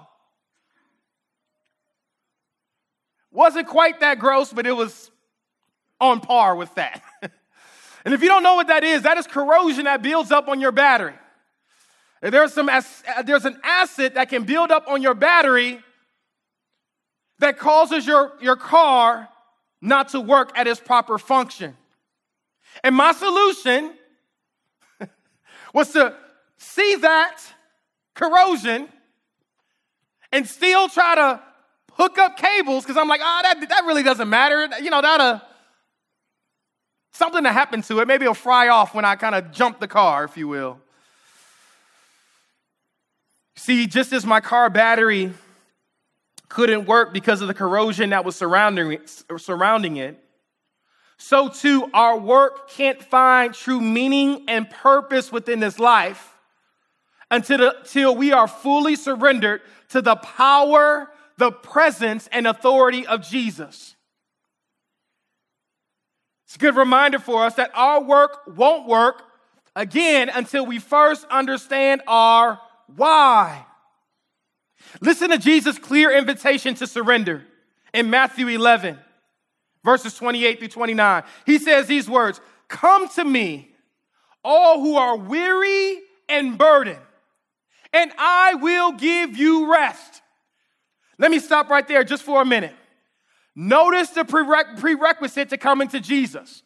Wasn't 3.31 3.67
quite 3.67 4.01
that 4.01 4.19
gross, 4.19 4.53
but 4.53 4.67
it 4.67 4.73
was 4.73 5.11
on 6.01 6.21
par 6.21 6.57
with 6.57 6.75
that. 6.77 7.03
and 8.05 8.13
if 8.13 8.23
you 8.23 8.29
don't 8.29 8.43
know 8.43 8.55
what 8.55 8.67
that 8.67 8.85
is, 8.85 9.03
that 9.03 9.17
is 9.17 9.27
corrosion 9.27 9.85
that 9.85 10.03
builds 10.03 10.31
up 10.31 10.49
on 10.49 10.61
your 10.61 10.73
battery. 10.73 11.15
There's, 12.21 12.55
some, 12.55 12.71
there's 13.25 13.45
an 13.45 13.59
acid 13.63 14.15
that 14.15 14.31
can 14.31 14.45
build 14.45 14.71
up 14.71 14.89
on 14.89 15.03
your 15.03 15.15
battery 15.15 15.81
that 17.39 17.59
causes 17.59 18.07
your, 18.07 18.33
your 18.41 18.57
car 18.57 19.29
not 19.81 20.11
to 20.11 20.21
work 20.21 20.51
at 20.57 20.67
its 20.67 20.81
proper 20.81 21.19
function. 21.19 21.77
And 22.83 22.95
my 22.95 23.13
solution 23.13 23.93
was 25.75 25.93
to 25.93 26.15
see 26.57 26.97
that 26.97 27.41
corrosion 28.15 28.89
and 30.33 30.49
still 30.49 30.89
try 30.89 31.15
to 31.15 31.43
hook 31.93 32.19
up 32.19 32.37
cables 32.37 32.85
because 32.85 32.97
I'm 32.97 33.09
like, 33.09 33.21
ah, 33.23 33.43
oh, 33.45 33.55
that, 33.55 33.69
that 33.69 33.85
really 33.85 34.03
doesn't 34.03 34.29
matter. 34.29 34.69
You 34.83 34.91
know, 34.91 35.03
that 35.03 35.21
uh, 35.21 35.41
something 37.15 37.45
to 37.45 37.53
happen 37.53 37.83
to 37.83 38.01
it. 38.01 38.09
Maybe 38.09 38.25
it'll 38.25 38.35
fry 38.35 38.69
off 38.69 38.95
when 38.95 39.05
I 39.05 39.17
kind 39.17 39.35
of 39.35 39.51
jump 39.51 39.81
the 39.81 39.89
car, 39.89 40.25
if 40.25 40.37
you 40.37 40.47
will. 40.47 40.79
See, 43.57 43.87
just 43.87 44.13
as 44.13 44.27
my 44.27 44.41
car 44.41 44.69
battery 44.69 45.33
couldn't 46.49 46.87
work 46.87 47.13
because 47.13 47.41
of 47.41 47.49
the 47.49 47.55
corrosion 47.55 48.11
that 48.11 48.25
was 48.25 48.37
surrounding 48.37 48.93
it, 48.93 49.25
surrounding 49.39 49.97
it, 49.97 50.19
so 51.17 51.49
too 51.49 51.89
our 51.95 52.19
work 52.19 52.69
can't 52.69 53.03
find 53.03 53.55
true 53.55 53.81
meaning 53.81 54.45
and 54.49 54.69
purpose 54.69 55.33
within 55.33 55.61
this 55.61 55.79
life 55.79 56.37
until, 57.31 57.71
until 57.71 58.15
we 58.15 58.33
are 58.33 58.49
fully 58.49 58.97
surrendered 58.97 59.63
to 59.91 60.03
the 60.03 60.17
power 60.17 61.09
the 61.37 61.51
presence 61.51 62.29
and 62.33 62.47
authority 62.47 63.07
of 63.07 63.23
Jesus. 63.23 63.97
It's 66.55 66.63
a 66.63 66.67
good 66.67 66.77
reminder 66.77 67.19
for 67.19 67.43
us 67.43 67.55
that 67.55 67.73
our 67.75 68.01
work 68.01 68.43
won't 68.47 68.87
work 68.87 69.25
again 69.75 70.29
until 70.33 70.65
we 70.65 70.79
first 70.79 71.27
understand 71.29 72.01
our 72.07 72.61
why. 72.95 73.67
Listen 75.01 75.31
to 75.31 75.39
Jesus' 75.39 75.81
clear 75.81 76.17
invitation 76.17 76.77
to 76.77 76.87
surrender 76.87 77.45
in 77.93 78.09
Matthew 78.09 78.47
11, 78.47 79.01
verses 79.83 80.15
28 80.15 80.61
through 80.61 80.69
29. 80.69 81.25
He 81.45 81.59
says 81.59 81.89
these 81.89 82.09
words 82.09 82.41
Come 82.69 83.09
to 83.17 83.25
me, 83.25 83.75
all 84.45 84.81
who 84.81 84.95
are 84.95 85.17
weary 85.17 85.99
and 86.29 86.57
burdened, 86.57 87.01
and 87.93 88.13
I 88.17 88.55
will 88.55 88.93
give 88.93 89.37
you 89.37 89.73
rest. 89.73 90.23
Let 91.19 91.33
me 91.33 91.41
stop 91.41 91.69
right 91.69 91.89
there 91.89 92.05
just 92.05 92.23
for 92.23 92.41
a 92.41 92.47
minute. 92.47 92.77
Notice 93.57 94.11
the 94.11 94.25
prerequisite 94.25 95.51
to 95.51 95.59
coming 95.59 95.89
to 95.89 96.01
Jesus. 96.01 96.63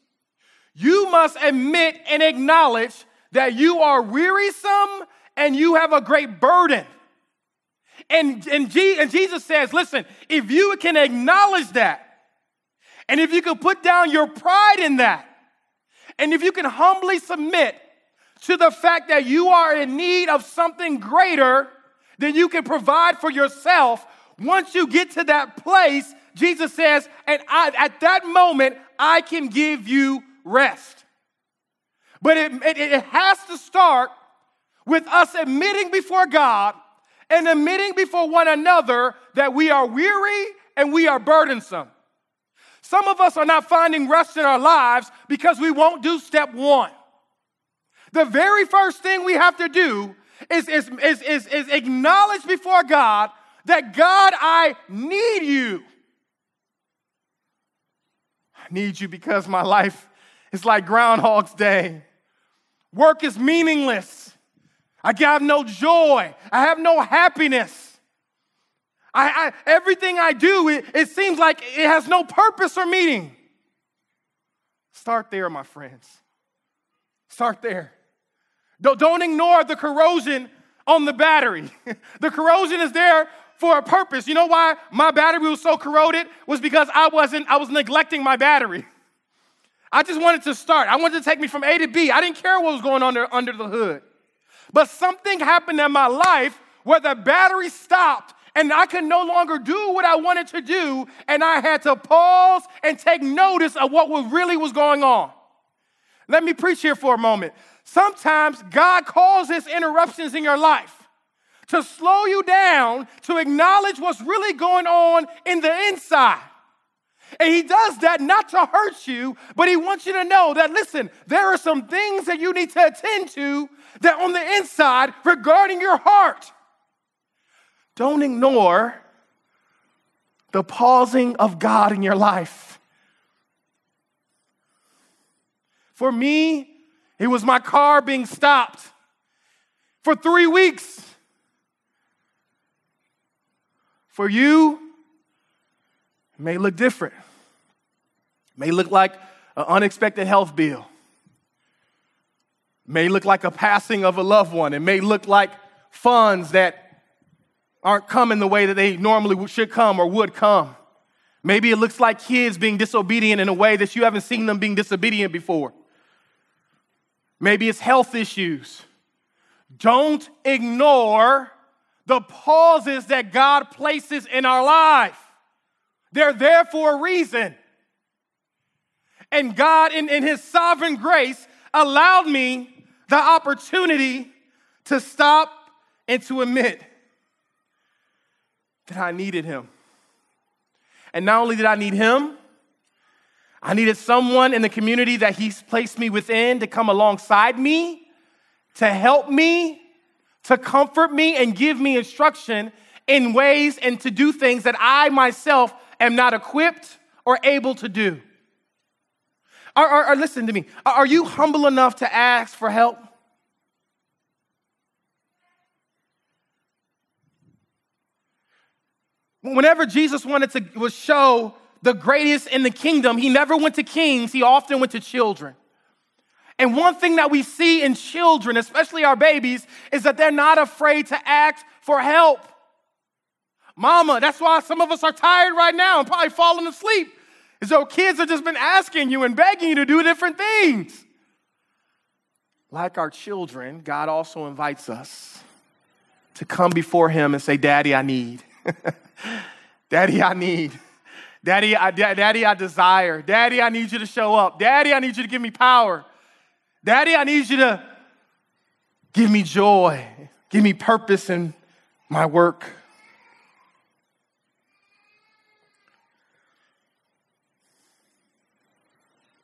You 0.75 1.11
must 1.11 1.37
admit 1.43 2.01
and 2.09 2.23
acknowledge 2.23 2.95
that 3.33 3.55
you 3.55 3.81
are 3.81 4.01
wearisome 4.01 5.07
and 5.37 5.55
you 5.55 5.75
have 5.75 5.93
a 5.93 6.01
great 6.01 6.41
burden. 6.41 6.87
And, 8.09 8.47
and, 8.49 8.71
G, 8.71 8.99
and 8.99 9.11
Jesus 9.11 9.45
says, 9.45 9.73
listen, 9.73 10.05
if 10.29 10.51
you 10.51 10.77
can 10.81 10.97
acknowledge 10.97 11.69
that, 11.71 12.05
and 13.09 13.21
if 13.21 13.33
you 13.33 13.43
can 13.43 13.59
put 13.59 13.83
down 13.83 14.11
your 14.11 14.29
pride 14.29 14.79
in 14.79 14.97
that, 14.97 15.27
and 16.19 16.33
if 16.33 16.43
you 16.43 16.53
can 16.53 16.65
humbly 16.65 17.19
submit 17.19 17.75
to 18.43 18.57
the 18.57 18.71
fact 18.71 19.09
that 19.09 19.27
you 19.27 19.49
are 19.49 19.75
in 19.75 19.97
need 19.97 20.29
of 20.29 20.45
something 20.45 20.99
greater 21.01 21.69
than 22.19 22.35
you 22.35 22.49
can 22.49 22.65
provide 22.65 23.19
for 23.19 23.31
yourself, 23.31 24.07
once 24.39 24.75
you 24.75 24.87
get 24.87 25.13
to 25.13 25.25
that 25.25 25.57
place, 25.57 26.13
Jesus 26.39 26.73
says, 26.73 27.09
and 27.27 27.43
I, 27.49 27.73
at 27.77 28.01
that 28.01 28.25
moment, 28.25 28.77
I 28.99 29.21
can 29.21 29.49
give 29.49 29.89
you 29.89 30.23
rest. 30.45 31.05
But 32.23 32.37
it, 32.37 32.53
it, 32.53 32.79
it 32.79 33.05
has 33.05 33.39
to 33.47 33.59
start 33.59 34.11
with 34.87 35.07
us 35.09 35.35
admitting 35.35 35.91
before 35.91 36.27
God 36.27 36.75
and 37.29 37.47
admitting 37.47 37.93
before 37.95 38.29
one 38.29 38.49
another 38.49 39.15
that 39.35 39.53
we 39.53 39.71
are 39.71 39.87
weary 39.87 40.47
and 40.77 40.93
we 40.93 41.09
are 41.09 41.19
burdensome. 41.19 41.89
Some 42.83 43.07
of 43.09 43.21
us 43.21 43.37
are 43.37 43.45
not 43.45 43.69
finding 43.69 44.09
rest 44.09 44.37
in 44.37 44.45
our 44.45 44.59
lives 44.59 45.11
because 45.29 45.59
we 45.59 45.71
won't 45.71 46.03
do 46.03 46.19
step 46.19 46.55
one. 46.55 46.91
The 48.13 48.25
very 48.25 48.65
first 48.65 49.03
thing 49.03 49.25
we 49.25 49.35
have 49.35 49.57
to 49.59 49.69
do 49.69 50.15
is, 50.51 50.69
is, 50.69 50.89
is, 51.03 51.21
is, 51.21 51.47
is 51.49 51.69
acknowledge 51.69 52.45
before 52.47 52.85
God 52.85 53.31
that 53.67 53.95
God, 53.95 54.33
I 54.41 54.77
need 54.89 55.43
you. 55.43 55.83
I 58.69 58.75
need 58.75 59.01
you 59.01 59.09
because 59.09 59.49
my 59.49 59.63
life 59.63 60.09
is 60.53 60.65
like 60.65 60.87
Groundhog's 60.87 61.55
Day. 61.55 62.03
Work 62.93 63.25
is 63.25 63.39
meaningless. 63.39 64.33
I 65.03 65.13
have 65.19 65.43
no 65.43 65.65
joy. 65.65 66.35
I 66.51 66.61
have 66.63 66.79
no 66.79 67.01
happiness. 67.01 67.99
I, 69.15 69.53
I 69.67 69.71
everything 69.71 70.19
I 70.19 70.33
do, 70.33 70.69
it, 70.69 70.85
it 70.95 71.09
seems 71.09 71.39
like 71.39 71.63
it 71.63 71.87
has 71.87 72.09
no 72.09 72.25
purpose 72.25 72.77
or 72.77 72.87
meaning. 72.87 73.35
Start 74.93 75.31
there, 75.31 75.49
my 75.49 75.63
friends. 75.63 76.07
Start 77.29 77.63
there. 77.63 77.93
Don't, 78.81 78.99
don't 78.99 79.23
ignore 79.23 79.65
the 79.65 79.77
corrosion 79.77 80.51
on 80.87 81.05
the 81.05 81.13
battery. 81.13 81.71
the 82.21 82.31
corrosion 82.31 82.81
is 82.81 82.93
there 82.93 83.29
for 83.59 83.77
a 83.77 83.83
purpose. 83.83 84.27
You 84.27 84.35
know 84.35 84.47
why 84.47 84.77
my 84.91 85.11
battery 85.11 85.49
was 85.49 85.61
so 85.61 85.77
corroded? 85.77 86.27
Was 86.47 86.61
because 86.61 86.89
I 86.95 87.09
wasn't, 87.09 87.49
I 87.49 87.57
was 87.57 87.69
neglecting 87.69 88.23
my 88.23 88.37
battery. 88.37 88.87
I 89.91 90.03
just 90.03 90.21
wanted 90.21 90.43
to 90.43 90.55
start. 90.55 90.89
I 90.89 90.97
wanted 90.97 91.19
to 91.19 91.25
take 91.25 91.41
me 91.41 91.49
from 91.49 91.65
A 91.65 91.79
to 91.79 91.89
B. 91.89 92.11
I 92.11 92.21
didn't 92.21 92.37
care 92.37 92.61
what 92.61 92.73
was 92.73 92.83
going 92.83 93.03
on 93.03 93.15
there 93.15 93.33
under 93.35 93.53
the 93.53 93.69
hood. 93.69 94.03
But 94.73 94.89
something 94.89 95.41
happened 95.41 95.81
in 95.81 95.93
my 95.93 96.07
life 96.07 96.59
where 96.85 97.01
the 97.01 97.15
battery 97.15 97.69
stopped 97.69 98.35
and 98.55 98.73
I 98.73 98.87
could 98.87 99.05
no 99.05 99.25
longer 99.25 99.59
do 99.59 99.93
what 99.93 100.05
I 100.05 100.17
wanted 100.17 100.49
to 100.49 100.61
do, 100.61 101.07
and 101.29 101.45
I 101.45 101.61
had 101.61 101.83
to 101.83 101.95
pause 101.95 102.63
and 102.83 102.99
take 102.99 103.23
notice 103.23 103.77
of 103.77 103.93
what 103.93 104.09
really 104.33 104.57
was 104.57 104.73
going 104.73 105.05
on. 105.05 105.31
Let 106.27 106.43
me 106.43 106.55
preach 106.55 106.83
here 106.83 106.97
for 106.97 107.15
a 107.15 107.19
moment. 107.19 107.53
Sometimes 107.85 108.63
God 108.71 109.07
causes 109.07 109.69
interruptions 109.69 110.35
in 110.35 110.43
your 110.43 110.59
life 110.59 110.98
to 111.69 111.83
slow 111.83 112.27
you 112.27 112.43
down 112.43 113.07
to 113.23 113.39
acknowledge 113.39 113.99
what's 113.99 114.21
really 114.21 114.55
going 114.55 114.87
on 114.87 115.27
in 115.45 115.61
the 115.61 115.89
inside. 115.89 116.43
And 117.39 117.53
he 117.53 117.63
does 117.63 117.99
that 117.99 118.21
not 118.21 118.49
to 118.51 118.65
hurt 118.65 119.07
you, 119.07 119.37
but 119.55 119.69
he 119.69 119.77
wants 119.77 120.07
you 120.07 120.15
to 120.15 120.25
know 120.25 120.55
that, 120.55 120.71
listen, 120.71 121.11
there 121.27 121.47
are 121.47 121.59
some 121.59 121.87
things 121.87 122.25
that 122.25 122.41
you 122.41 122.53
need 122.53 122.71
to 122.71 122.87
attend 122.87 123.29
to 123.31 123.69
that 124.01 124.19
on 124.19 124.33
the 124.33 124.57
inside 124.57 125.13
regarding 125.25 125.81
your 125.81 125.99
heart. 125.99 126.51
Don't 127.97 128.23
ignore 128.23 128.95
the 130.53 130.65
pausing 130.65 131.37
of 131.37 131.59
God 131.59 131.93
in 131.93 132.03
your 132.03 132.17
life. 132.17 132.81
For 135.93 136.11
me, 136.11 136.71
it 137.19 137.27
was 137.27 137.45
my 137.45 137.59
car 137.59 138.01
being 138.01 138.25
stopped 138.25 138.81
for 140.03 140.15
three 140.15 140.47
weeks. 140.47 141.08
For 144.19 144.29
you, 144.29 144.81
it 146.37 146.41
may 146.43 146.59
look 146.59 146.75
different. 146.75 147.15
May 148.57 148.73
look 148.73 148.91
like 148.91 149.15
an 149.57 149.65
unexpected 149.69 150.27
health 150.27 150.57
bill. 150.57 150.89
May 152.85 153.09
look 153.09 153.25
like 153.25 153.45
a 153.45 153.53
passing 153.53 154.05
of 154.05 154.19
a 154.19 154.25
loved 154.25 154.53
one. 154.53 154.75
It 154.75 154.81
may 154.81 154.99
look 154.99 155.29
like 155.29 155.53
funds 155.93 156.51
that 156.51 157.05
aren't 157.81 158.09
coming 158.09 158.41
the 158.41 158.49
way 158.49 158.67
that 158.67 158.75
they 158.75 158.97
normally 158.97 159.47
should 159.47 159.71
come 159.71 160.01
or 160.01 160.09
would 160.09 160.35
come. 160.35 160.75
Maybe 161.45 161.71
it 161.71 161.77
looks 161.77 162.01
like 162.01 162.19
kids 162.19 162.59
being 162.59 162.77
disobedient 162.77 163.41
in 163.41 163.49
a 163.49 163.55
way 163.55 163.77
that 163.77 163.95
you 163.95 164.03
haven't 164.03 164.23
seen 164.23 164.47
them 164.47 164.59
being 164.59 164.75
disobedient 164.75 165.33
before. 165.33 165.73
Maybe 167.39 167.69
it's 167.69 167.79
health 167.79 168.17
issues. 168.17 168.83
Don't 169.77 170.29
ignore 170.45 171.53
the 172.09 172.21
pauses 172.21 173.07
that 173.07 173.33
God 173.33 173.71
places 173.71 174.27
in 174.27 174.45
our 174.45 174.65
life. 174.65 175.19
They're 176.11 176.33
there 176.33 176.65
for 176.65 176.95
a 176.95 177.01
reason. 177.01 177.55
And 179.31 179.55
God, 179.55 179.93
in, 179.93 180.09
in 180.09 180.23
His 180.23 180.43
sovereign 180.43 180.97
grace, 180.97 181.47
allowed 181.73 182.27
me 182.27 182.87
the 183.09 183.17
opportunity 183.17 184.31
to 184.87 185.01
stop 185.01 185.53
and 186.09 186.23
to 186.23 186.41
admit 186.41 186.81
that 188.87 188.97
I 188.97 189.13
needed 189.13 189.45
him. 189.45 189.69
And 191.13 191.27
not 191.27 191.43
only 191.43 191.57
did 191.57 191.67
I 191.67 191.75
need 191.75 191.93
him, 191.93 192.37
I 193.63 193.75
needed 193.75 193.99
someone 193.99 194.55
in 194.55 194.63
the 194.63 194.69
community 194.69 195.17
that 195.19 195.37
he's 195.37 195.63
placed 195.63 195.99
me 195.99 196.09
within 196.09 196.61
to 196.61 196.67
come 196.67 196.89
alongside 196.89 197.59
me, 197.59 198.07
to 198.77 198.89
help 198.89 199.29
me, 199.29 199.81
to 200.45 200.59
comfort 200.59 201.13
me, 201.13 201.37
and 201.37 201.55
give 201.55 201.79
me 201.79 201.97
instruction 201.97 202.73
in 203.07 203.33
ways 203.33 203.79
and 203.79 204.01
to 204.01 204.11
do 204.11 204.33
things 204.33 204.65
that 204.65 204.77
I 204.79 205.09
myself 205.09 205.75
am 205.99 206.15
not 206.15 206.35
equipped 206.35 206.99
or 207.25 207.39
able 207.43 207.75
to 207.77 207.89
do. 207.89 208.21
Or, 209.77 210.07
or 210.09 210.17
listen 210.17 210.47
to 210.47 210.53
me, 210.53 210.67
are 210.85 211.07
you 211.07 211.25
humble 211.25 211.67
enough 211.67 211.97
to 211.97 212.13
ask 212.13 212.57
for 212.57 212.69
help? 212.71 212.99
Whenever 219.43 219.87
Jesus 219.87 220.27
wanted 220.27 220.51
to 220.51 220.91
show 220.91 221.55
the 221.83 221.95
greatest 221.95 222.49
in 222.49 222.65
the 222.65 222.71
kingdom, 222.71 223.19
he 223.19 223.29
never 223.29 223.57
went 223.57 223.77
to 223.77 223.85
kings, 223.85 224.33
he 224.33 224.43
often 224.43 224.81
went 224.81 224.93
to 224.93 225.01
children. 225.01 225.55
And 226.59 226.77
one 226.77 226.97
thing 226.97 227.17
that 227.17 227.31
we 227.31 227.43
see 227.43 227.83
in 227.83 227.95
children, 227.95 228.57
especially 228.57 229.05
our 229.05 229.17
babies, 229.17 229.67
is 229.93 230.03
that 230.03 230.17
they're 230.17 230.33
not 230.33 230.59
afraid 230.59 231.07
to 231.09 231.29
ask 231.29 231.65
for 231.83 232.01
help. 232.01 232.41
Mama, 233.77 234.19
that's 234.21 234.41
why 234.41 234.61
some 234.61 234.81
of 234.81 234.91
us 234.91 235.05
are 235.05 235.13
tired 235.13 235.55
right 235.55 235.75
now 235.75 236.01
and 236.01 236.09
probably 236.09 236.31
falling 236.31 236.67
asleep. 236.67 237.13
Is 237.61 237.69
though 237.69 237.85
kids 237.85 238.19
have 238.19 238.29
just 238.29 238.45
been 238.45 238.57
asking 238.57 239.11
you 239.11 239.23
and 239.23 239.37
begging 239.37 239.69
you 239.69 239.75
to 239.77 239.87
do 239.87 240.03
different 240.03 240.37
things. 240.37 241.05
Like 242.71 242.99
our 242.99 243.09
children, 243.09 243.81
God 243.81 244.09
also 244.09 244.47
invites 244.47 244.89
us 244.89 245.43
to 246.35 246.45
come 246.45 246.71
before 246.71 247.09
Him 247.09 247.35
and 247.35 247.43
say, 247.43 247.57
Daddy, 247.57 247.95
I 247.95 248.03
need. 248.03 248.43
Daddy, 249.91 250.23
I 250.23 250.35
need. 250.35 250.73
Daddy 251.43 251.77
I, 251.77 251.91
Daddy, 251.93 252.45
I 252.45 252.55
desire. 252.55 253.23
Daddy, 253.23 253.63
I 253.63 253.71
need 253.71 253.93
you 253.93 254.01
to 254.01 254.07
show 254.07 254.35
up. 254.35 254.59
Daddy, 254.59 254.93
I 254.93 254.99
need 254.99 255.17
you 255.17 255.23
to 255.23 255.29
give 255.29 255.41
me 255.41 255.51
power. 255.51 256.05
Daddy, 256.89 257.15
I 257.15 257.25
need 257.25 257.51
you 257.51 257.59
to 257.59 257.83
give 259.13 259.31
me 259.31 259.43
joy. 259.43 260.09
Give 260.49 260.65
me 260.65 260.73
purpose 260.73 261.29
in 261.29 261.53
my 262.09 262.25
work. 262.25 262.65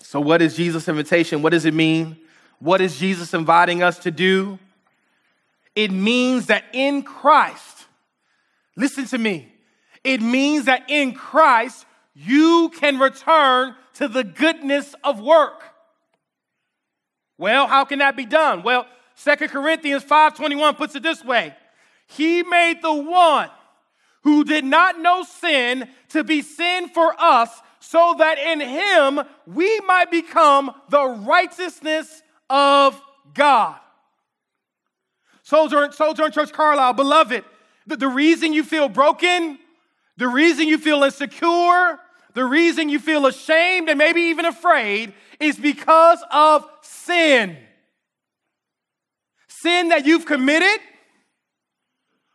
So, 0.00 0.20
what 0.20 0.40
is 0.40 0.56
Jesus' 0.56 0.88
invitation? 0.88 1.42
What 1.42 1.50
does 1.50 1.66
it 1.66 1.74
mean? 1.74 2.16
What 2.60 2.80
is 2.80 2.98
Jesus 2.98 3.34
inviting 3.34 3.82
us 3.82 3.98
to 3.98 4.10
do? 4.10 4.58
It 5.76 5.90
means 5.90 6.46
that 6.46 6.64
in 6.72 7.02
Christ, 7.02 7.84
listen 8.74 9.04
to 9.08 9.18
me, 9.18 9.52
it 10.02 10.22
means 10.22 10.64
that 10.64 10.88
in 10.88 11.12
Christ, 11.12 11.84
you 12.14 12.72
can 12.74 12.98
return 12.98 13.74
to 13.96 14.08
the 14.08 14.24
goodness 14.24 14.94
of 15.04 15.20
work. 15.20 15.73
Well, 17.38 17.66
how 17.66 17.84
can 17.84 17.98
that 17.98 18.16
be 18.16 18.26
done? 18.26 18.62
Well, 18.62 18.86
Second 19.14 19.48
Corinthians 19.48 20.04
5:21 20.04 20.74
puts 20.76 20.94
it 20.94 21.02
this 21.02 21.24
way. 21.24 21.54
He 22.06 22.42
made 22.42 22.82
the 22.82 22.92
one 22.92 23.50
who 24.22 24.44
did 24.44 24.64
not 24.64 24.98
know 24.98 25.22
sin 25.22 25.88
to 26.10 26.24
be 26.24 26.42
sin 26.42 26.88
for 26.88 27.14
us 27.18 27.62
so 27.80 28.14
that 28.18 28.38
in 28.38 28.60
him 28.60 29.20
we 29.46 29.80
might 29.80 30.10
become 30.10 30.74
the 30.88 31.04
righteousness 31.04 32.22
of 32.48 33.00
God. 33.34 33.78
Sojourn, 35.42 35.92
Sojourn 35.92 36.32
Church 36.32 36.52
Carlisle, 36.52 36.94
beloved, 36.94 37.44
the, 37.86 37.96
the 37.96 38.08
reason 38.08 38.52
you 38.52 38.64
feel 38.64 38.88
broken 38.88 39.58
the 40.16 40.28
reason 40.28 40.68
you 40.68 40.78
feel 40.78 41.02
insecure, 41.02 41.98
the 42.34 42.44
reason 42.44 42.88
you 42.88 42.98
feel 42.98 43.26
ashamed 43.26 43.88
and 43.88 43.98
maybe 43.98 44.22
even 44.22 44.44
afraid 44.44 45.12
is 45.40 45.56
because 45.56 46.22
of 46.30 46.68
sin. 46.82 47.56
Sin 49.48 49.88
that 49.88 50.04
you've 50.06 50.26
committed, 50.26 50.80